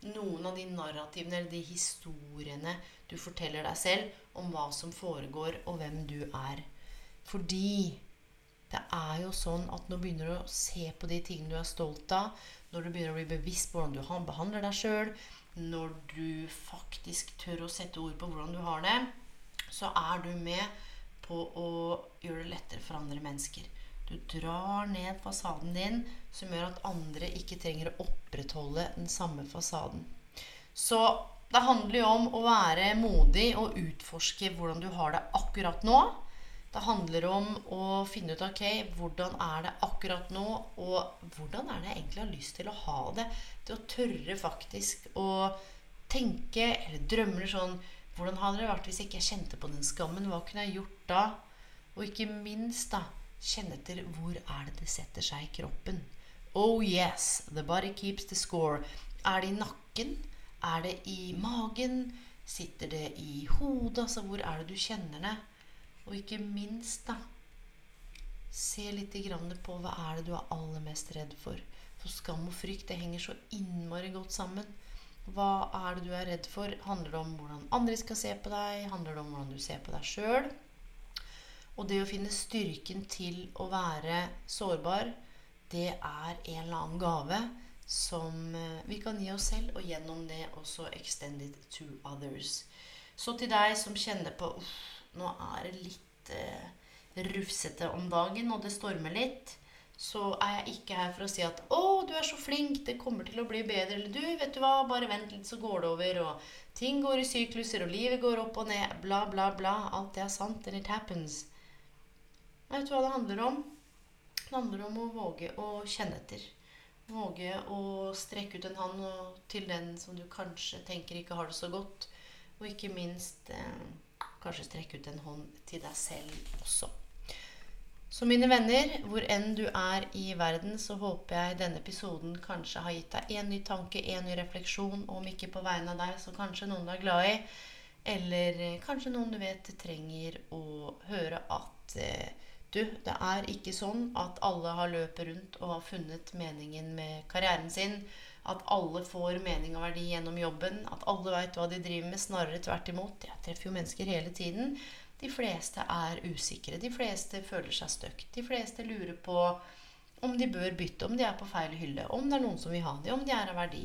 noen 0.07 0.47
av 0.47 0.59
de 0.59 0.67
narrativene 0.71 1.41
eller 1.41 1.51
de 1.51 1.63
historiene 1.67 2.75
du 3.11 3.17
forteller 3.19 3.67
deg 3.67 3.79
selv 3.79 4.39
om 4.39 4.53
hva 4.53 4.69
som 4.75 4.93
foregår, 4.95 5.63
og 5.67 5.81
hvem 5.81 6.05
du 6.11 6.21
er. 6.29 6.63
Fordi 7.27 7.97
det 8.69 8.81
er 8.95 9.23
jo 9.23 9.33
sånn 9.33 9.65
at 9.73 9.89
når 9.89 9.97
du 9.97 10.03
begynner 10.05 10.35
å 10.35 10.53
se 10.53 10.91
på 11.01 11.09
de 11.11 11.23
tingene 11.25 11.55
du 11.55 11.59
er 11.59 11.69
stolt 11.69 12.13
av, 12.15 12.37
når 12.73 12.85
du 12.85 12.91
begynner 12.93 13.15
å 13.15 13.19
bli 13.19 13.29
bevisst 13.31 13.73
på 13.73 13.81
hvordan 13.81 13.97
du 13.97 14.29
behandler 14.29 14.65
deg 14.65 14.77
sjøl, 14.77 15.15
når 15.59 15.95
du 16.13 16.29
faktisk 16.53 17.33
tør 17.41 17.65
å 17.65 17.73
sette 17.73 17.99
ord 18.03 18.19
på 18.21 18.29
hvordan 18.29 18.53
du 18.55 18.61
har 18.63 18.85
det, 18.85 18.99
så 19.73 19.91
er 19.97 20.23
du 20.23 20.31
med 20.37 20.85
på 21.25 21.41
å 21.61 21.71
gjøre 22.23 22.45
det 22.45 22.53
lettere 22.53 22.85
for 22.85 23.01
andre 23.01 23.21
mennesker. 23.25 23.65
Du 24.09 24.17
drar 24.39 24.87
ned 24.89 25.19
fasaden 25.21 25.75
din, 25.77 25.99
som 26.33 26.53
gjør 26.53 26.71
at 26.71 26.85
andre 26.89 27.29
ikke 27.37 27.59
trenger 27.61 27.91
å 27.91 28.07
opprettholde 28.07 28.87
den 28.97 29.11
samme 29.13 29.45
fasaden. 29.49 30.07
Så 30.73 31.01
det 31.53 31.61
handler 31.65 32.01
jo 32.01 32.09
om 32.15 32.31
å 32.37 32.41
være 32.45 32.95
modig 32.97 33.51
og 33.61 33.77
utforske 33.77 34.55
hvordan 34.57 34.81
du 34.81 34.89
har 34.97 35.13
det 35.13 35.23
akkurat 35.37 35.85
nå. 35.85 36.01
Det 36.73 36.85
handler 36.85 37.25
om 37.29 37.47
å 37.73 37.85
finne 38.09 38.37
ut 38.37 38.45
ok, 38.45 38.63
hvordan 38.97 39.37
er 39.45 39.63
det 39.65 39.75
akkurat 39.85 40.33
nå, 40.33 40.47
og 40.77 41.29
hvordan 41.37 41.69
er 41.73 41.81
det 41.81 41.91
jeg 41.91 41.99
egentlig 41.99 42.23
har 42.23 42.33
lyst 42.33 42.59
til 42.61 42.69
å 42.69 42.77
ha 42.85 42.99
det. 43.17 43.29
Til 43.65 43.77
å 43.77 43.87
tørre 43.93 44.37
faktisk 44.41 45.09
å 45.21 45.29
tenke 46.09 46.73
eller 46.73 47.05
drømme 47.13 47.49
sånn 47.49 47.79
Hvordan 48.19 48.41
hadde 48.41 48.59
det 48.59 48.67
vært 48.67 48.87
hvis 48.89 48.97
jeg 48.99 49.07
ikke 49.07 49.23
kjente 49.23 49.59
på 49.63 49.69
den 49.71 49.85
skammen? 49.87 50.25
Hva 50.27 50.41
kunne 50.43 50.65
jeg 50.65 50.81
gjort 50.81 51.03
da? 51.07 51.21
Og 51.95 52.01
ikke 52.03 52.25
minst 52.27 52.91
da, 52.91 53.05
kjenne 53.41 53.79
etter 53.79 54.03
hvor 54.17 54.37
er 54.37 54.69
det 54.69 54.77
det 54.81 54.89
setter 54.91 55.25
seg 55.25 55.47
i 55.47 55.53
kroppen. 55.61 56.01
Oh 56.55 56.83
yes, 56.85 57.45
the 57.53 57.63
body 57.63 57.93
keeps 57.95 58.25
the 58.27 58.37
score. 58.37 58.83
Er 59.25 59.41
det 59.41 59.53
i 59.53 59.59
nakken? 59.59 60.17
Er 60.65 60.83
det 60.83 60.95
i 61.07 61.35
magen? 61.39 62.13
Sitter 62.47 62.89
det 62.89 63.13
i 63.17 63.47
hodet? 63.47 64.07
Altså, 64.09 64.23
hvor 64.23 64.41
er 64.41 64.63
det 64.63 64.69
du 64.69 64.75
kjenner 64.75 65.21
det? 65.23 65.37
Og 66.07 66.17
ikke 66.17 66.39
minst, 66.39 67.07
da 67.07 67.19
Se 68.59 68.89
litt 68.91 69.13
på 69.63 69.75
hva 69.79 69.91
er 70.09 70.17
det 70.17 70.25
du 70.27 70.33
er 70.35 70.47
aller 70.51 70.81
mest 70.81 71.13
redd 71.15 71.35
for. 71.39 71.59
For 72.01 72.11
skam 72.11 72.47
og 72.49 72.55
frykt 72.57 72.89
det 72.89 72.97
henger 72.99 73.21
så 73.21 73.35
innmari 73.55 74.11
godt 74.11 74.33
sammen. 74.33 74.67
Hva 75.37 75.69
er 75.87 75.99
det 75.99 76.07
du 76.07 76.15
er 76.17 76.27
redd 76.27 76.47
for? 76.49 76.73
Handler 76.87 77.13
det 77.13 77.21
om 77.21 77.35
hvordan 77.37 77.69
andre 77.77 77.97
skal 78.01 78.17
se 78.17 78.33
på 78.43 78.51
deg? 78.51 78.89
Handler 78.91 79.15
det 79.15 79.23
om 79.23 79.31
hvordan 79.35 79.53
du 79.53 79.61
ser 79.63 79.83
på 79.85 79.93
deg 79.95 80.09
sjøl? 80.11 80.49
Og 81.79 81.87
det 81.87 82.01
å 82.03 82.09
finne 82.11 82.31
styrken 82.35 83.05
til 83.07 83.45
å 83.63 83.69
være 83.71 84.25
sårbar, 84.51 85.13
det 85.71 85.93
er 85.95 86.33
en 86.35 86.63
eller 86.65 86.79
annen 86.81 86.99
gave 86.99 87.39
som 87.89 88.55
eh, 88.55 88.81
vi 88.89 88.99
kan 89.01 89.21
gi 89.23 89.31
oss 89.33 89.51
selv, 89.53 89.77
og 89.77 89.87
gjennom 89.87 90.25
det 90.29 90.49
også 90.59 90.89
extend 90.97 91.45
it 91.45 91.57
to 91.73 91.87
others. 92.09 92.65
Så 93.17 93.37
til 93.39 93.51
deg 93.53 93.77
som 93.79 93.97
kjenner 93.97 94.35
på 94.39 94.51
uff, 94.59 94.75
nå 95.17 95.31
er 95.55 95.69
det 95.69 95.85
litt 95.87 96.33
eh, 96.35 97.23
rufsete 97.33 97.89
om 97.95 98.11
dagen, 98.11 98.51
og 98.53 98.65
det 98.65 98.75
stormer 98.75 99.15
litt, 99.15 99.55
så 99.99 100.33
er 100.45 100.61
jeg 100.61 100.75
ikke 100.77 100.99
her 100.99 101.15
for 101.15 101.27
å 101.27 101.31
si 101.31 101.43
at 101.43 101.63
'Å, 101.75 102.07
du 102.07 102.13
er 102.15 102.27
så 102.27 102.37
flink, 102.39 102.85
det 102.87 103.01
kommer 103.01 103.27
til 103.27 103.41
å 103.43 103.49
bli 103.51 103.65
bedre', 103.67 103.97
eller 103.99 104.13
'Du, 104.15 104.23
vet 104.43 104.55
du 104.55 104.61
hva, 104.63 104.87
bare 104.87 105.11
vent 105.11 105.33
litt, 105.33 105.47
så 105.47 105.59
går 105.63 105.81
det 105.83 105.89
over', 105.89 106.21
og 106.23 106.51
'ting 106.75 107.03
går 107.03 107.23
i 107.23 107.27
sykluser, 107.27 107.83
og 107.83 107.95
livet 107.95 108.21
går 108.21 108.39
opp 108.45 108.61
og 108.63 108.69
ned', 108.69 109.01
bla, 109.03 109.25
bla, 109.27 109.51
bla. 109.59 109.91
Alt 109.93 110.15
det 110.15 110.23
er 110.23 110.35
sant, 110.37 110.67
and 110.67 110.77
it 110.77 110.87
happens. 110.87 111.47
Vet 112.69 112.85
du 112.85 112.93
hva 112.93 113.01
det 113.01 113.13
handler 113.15 113.43
om? 113.47 113.63
Det 114.37 114.53
handler 114.53 114.85
om 114.87 114.99
å 115.01 115.09
våge 115.13 115.51
å 115.57 115.69
kjenne 115.89 116.19
etter. 116.21 116.43
Våge 117.09 117.55
å 117.73 117.81
strekke 118.17 118.61
ut 118.61 118.67
en 118.69 118.77
hånd 118.77 119.05
til 119.49 119.65
den 119.69 119.95
som 119.97 120.17
du 120.17 120.27
kanskje 120.29 120.83
tenker 120.89 121.17
ikke 121.17 121.37
har 121.39 121.49
det 121.49 121.57
så 121.57 121.71
godt. 121.73 122.11
Og 122.61 122.69
ikke 122.69 122.91
minst 122.93 123.49
eh, 123.55 123.85
kanskje 124.43 124.67
strekke 124.67 125.01
ut 125.01 125.09
en 125.09 125.23
hånd 125.25 125.61
til 125.69 125.81
deg 125.81 125.97
selv 125.97 126.59
også. 126.61 126.91
Så 128.11 128.27
mine 128.29 128.49
venner, 128.49 128.93
hvor 129.09 129.25
enn 129.33 129.55
du 129.57 129.67
er 129.69 130.07
i 130.17 130.33
verden, 130.37 130.79
så 130.81 130.97
håper 131.01 131.37
jeg 131.37 131.59
denne 131.61 131.81
episoden 131.81 132.37
kanskje 132.45 132.83
har 132.85 132.95
gitt 132.97 133.13
deg 133.13 133.33
en 133.37 133.51
ny 133.53 133.59
tanke, 133.65 134.03
en 134.13 134.25
ny 134.29 134.37
refleksjon. 134.37 135.07
Om 135.13 135.29
ikke 135.33 135.51
på 135.57 135.65
vegne 135.65 135.93
av 135.93 136.03
deg, 136.03 136.17
så 136.21 136.33
kanskje 136.37 136.69
noen 136.69 136.89
du 136.89 136.93
er 136.93 137.03
glad 137.05 137.31
i. 137.31 137.35
Eller 138.13 138.61
eh, 138.65 138.77
kanskje 138.85 139.13
noen 139.17 139.33
du 139.33 139.41
vet 139.41 139.73
trenger 139.81 140.37
å 140.57 140.93
høre 141.09 141.41
at 141.57 141.97
eh, 142.01 142.45
du, 142.75 142.83
det 143.05 143.15
er 143.25 143.47
ikke 143.49 143.73
sånn 143.73 144.11
at 144.21 144.41
alle 144.45 144.75
har 144.77 144.91
løpet 144.93 145.29
rundt 145.31 145.59
og 145.63 145.75
har 145.77 145.85
funnet 145.87 146.33
meningen 146.37 146.91
med 146.99 147.25
karrieren 147.33 147.71
sin. 147.73 148.03
At 148.49 148.61
alle 148.73 149.03
får 149.05 149.41
mening 149.45 149.77
og 149.77 149.85
verdi 149.87 150.07
gjennom 150.11 150.37
jobben. 150.41 150.83
At 150.93 151.05
alle 151.09 151.35
veit 151.35 151.57
hva 151.57 151.67
de 151.69 151.81
driver 151.85 152.13
med. 152.13 152.21
Snarere 152.21 152.61
tvert 152.65 152.93
imot. 152.93 153.27
Jeg 153.29 153.45
treffer 153.45 153.69
jo 153.69 153.75
mennesker 153.75 154.09
hele 154.09 154.33
tiden. 154.37 154.77
De 155.21 155.31
fleste 155.33 155.83
er 155.83 156.21
usikre. 156.29 156.79
De 156.81 156.93
fleste 156.95 157.43
føler 157.45 157.75
seg 157.75 157.93
stuck. 157.93 158.25
De 158.35 158.45
fleste 158.47 158.87
lurer 158.87 159.17
på 159.17 159.39
om 160.21 160.35
de 160.39 160.49
bør 160.51 160.75
bytte, 160.79 161.07
om 161.07 161.17
de 161.17 161.23
er 161.23 161.37
på 161.39 161.47
feil 161.47 161.75
hylle, 161.79 162.05
om 162.15 162.25
det 162.27 162.39
er 162.39 162.43
noen 162.43 162.59
som 162.59 162.73
vil 162.75 162.83
ha 162.83 162.97
dem, 163.05 163.21
om 163.21 163.27
de 163.27 163.35
er 163.35 163.53
av 163.53 163.59
verdi. 163.61 163.85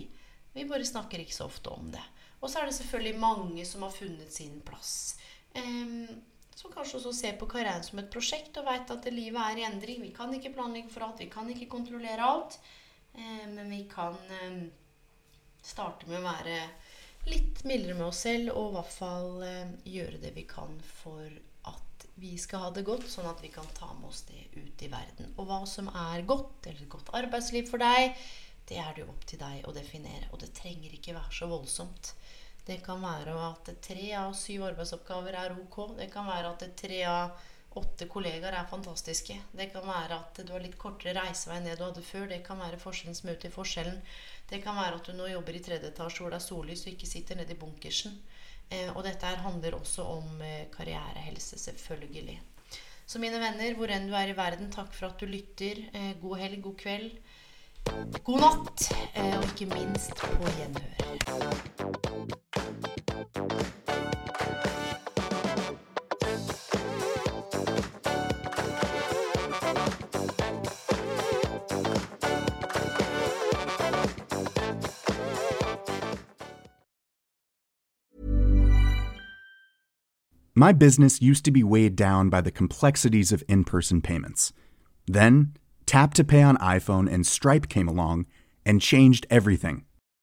Vi 0.53 0.65
bare 0.69 0.85
snakker 0.85 1.21
ikke 1.21 1.35
så 1.35 1.45
ofte 1.45 1.69
om 1.73 1.91
det. 1.93 2.01
Og 2.41 2.49
så 2.49 2.59
er 2.59 2.69
det 2.69 2.77
selvfølgelig 2.79 3.19
mange 3.21 3.65
som 3.69 3.85
har 3.85 3.93
funnet 3.93 4.33
sin 4.33 4.57
plass. 4.65 5.15
Um, 5.55 6.09
som 6.59 6.71
kanskje 6.73 6.99
også 6.99 7.13
ser 7.17 7.35
på 7.39 7.49
karrieren 7.49 7.83
som 7.85 7.99
et 8.01 8.11
prosjekt 8.13 8.57
og 8.61 8.67
veit 8.67 8.91
at 8.93 9.09
livet 9.13 9.41
er 9.41 9.61
i 9.61 9.67
endring. 9.67 10.01
Vi 10.03 10.13
kan 10.15 10.33
ikke 10.35 10.53
planlegge 10.55 10.93
for 10.93 11.07
alt, 11.07 11.21
vi 11.21 11.31
kan 11.31 11.49
ikke 11.49 11.71
kontrollere 11.71 12.27
alt. 12.27 12.59
Eh, 13.13 13.47
men 13.49 13.69
vi 13.69 13.83
kan 13.91 14.17
eh, 14.41 14.59
starte 15.61 16.09
med 16.09 16.21
å 16.21 16.27
være 16.27 16.59
litt 17.29 17.63
mildere 17.67 17.95
med 17.95 18.09
oss 18.09 18.25
selv 18.25 18.51
og 18.57 18.71
i 18.71 18.75
hvert 18.77 18.93
fall 18.97 19.43
eh, 19.47 19.73
gjøre 19.87 20.21
det 20.23 20.33
vi 20.35 20.45
kan 20.49 20.73
for 20.83 21.27
at 21.69 22.07
vi 22.19 22.33
skal 22.37 22.65
ha 22.65 22.71
det 22.75 22.85
godt, 22.87 23.05
sånn 23.09 23.29
at 23.29 23.41
vi 23.41 23.51
kan 23.53 23.67
ta 23.77 23.91
med 23.95 24.09
oss 24.09 24.25
det 24.29 24.47
ut 24.57 24.83
i 24.83 24.91
verden. 24.91 25.33
Og 25.37 25.47
hva 25.49 25.61
som 25.69 25.89
er 25.89 26.25
godt, 26.27 26.65
eller 26.67 26.83
et 26.83 26.91
godt 26.91 27.13
arbeidsliv 27.17 27.69
for 27.69 27.81
deg, 27.81 28.17
det 28.69 28.79
er 28.79 28.91
det 28.93 29.03
jo 29.03 29.11
opp 29.11 29.25
til 29.27 29.41
deg 29.41 29.65
å 29.67 29.75
definere. 29.75 30.29
Og 30.31 30.41
det 30.43 30.53
trenger 30.57 30.93
ikke 30.93 31.15
være 31.15 31.37
så 31.37 31.49
voldsomt. 31.51 32.13
Det 32.65 32.77
kan 32.85 33.01
være 33.03 33.33
at 33.49 33.73
tre 33.83 34.05
av 34.15 34.35
syv 34.39 34.69
arbeidsoppgaver 34.69 35.35
er 35.35 35.57
ok. 35.57 35.97
Det 35.97 36.07
kan 36.13 36.29
være 36.29 36.53
at 36.53 36.63
tre 36.79 37.01
av 37.09 37.33
åtte 37.79 38.07
kollegaer 38.07 38.55
er 38.55 38.69
fantastiske. 38.69 39.35
Det 39.51 39.69
kan 39.73 39.85
være 39.87 40.19
at 40.19 40.39
du 40.45 40.51
har 40.53 40.63
litt 40.63 40.77
kortere 40.79 41.15
reisevei 41.17 41.57
enn 41.59 41.67
det 41.67 41.75
du 41.79 41.83
hadde 41.87 42.05
før. 42.05 42.27
Det 42.29 42.39
kan 42.45 42.61
være 42.61 42.79
forskjellen 42.81 43.17
som 43.17 43.33
utgjør 43.33 43.55
forskjellen. 43.57 43.99
Det 44.49 44.61
kan 44.63 44.77
være 44.77 44.99
at 44.99 45.09
du 45.09 45.17
nå 45.17 45.27
jobber 45.31 45.57
i 45.57 45.63
tredje 45.65 45.89
etasje 45.89 46.23
hvor 46.23 46.33
det 46.33 46.39
er 46.39 46.47
sollys 46.47 46.85
og 46.85 46.93
ikke 46.93 47.09
sitter 47.09 47.39
nede 47.39 47.55
i 47.55 47.59
bunkersen. 47.59 48.15
Eh, 48.69 48.89
og 48.93 49.03
dette 49.05 49.27
her 49.27 49.43
handler 49.43 49.77
også 49.79 50.05
om 50.17 50.41
eh, 50.41 50.67
karrierehelse, 50.73 51.59
selvfølgelig. 51.59 52.39
Så 53.05 53.19
mine 53.19 53.41
venner, 53.41 53.75
hvor 53.77 53.91
enn 53.91 54.07
du 54.07 54.15
er 54.15 54.31
i 54.31 54.37
verden, 54.37 54.71
takk 54.71 54.93
for 54.95 55.09
at 55.09 55.19
du 55.19 55.27
lytter. 55.27 55.83
Eh, 55.93 56.13
god 56.21 56.39
helg, 56.45 56.61
god 56.63 56.77
kveld. 56.79 57.17
God 58.23 58.39
natt, 58.39 58.85
og 59.19 59.49
ikke 59.49 59.67
minst 59.73 60.15
på 60.15 60.53
gjenhør. 60.55 62.32
My 80.55 80.71
business 80.71 81.21
used 81.21 81.43
to 81.45 81.51
be 81.51 81.63
weighed 81.63 81.95
down 81.95 82.29
by 82.29 82.39
the 82.39 82.51
complexities 82.51 83.33
of 83.33 83.43
in 83.49 83.65
person 83.65 84.01
payments. 84.01 84.53
Then, 85.07 85.57
Tap 85.85 86.13
to 86.13 86.23
Pay 86.23 86.41
on 86.41 86.57
iPhone 86.57 87.11
and 87.11 87.27
Stripe 87.27 87.67
came 87.67 87.87
along 87.87 88.27
and 88.65 88.79
changed 88.79 89.27
everything. 89.29 89.83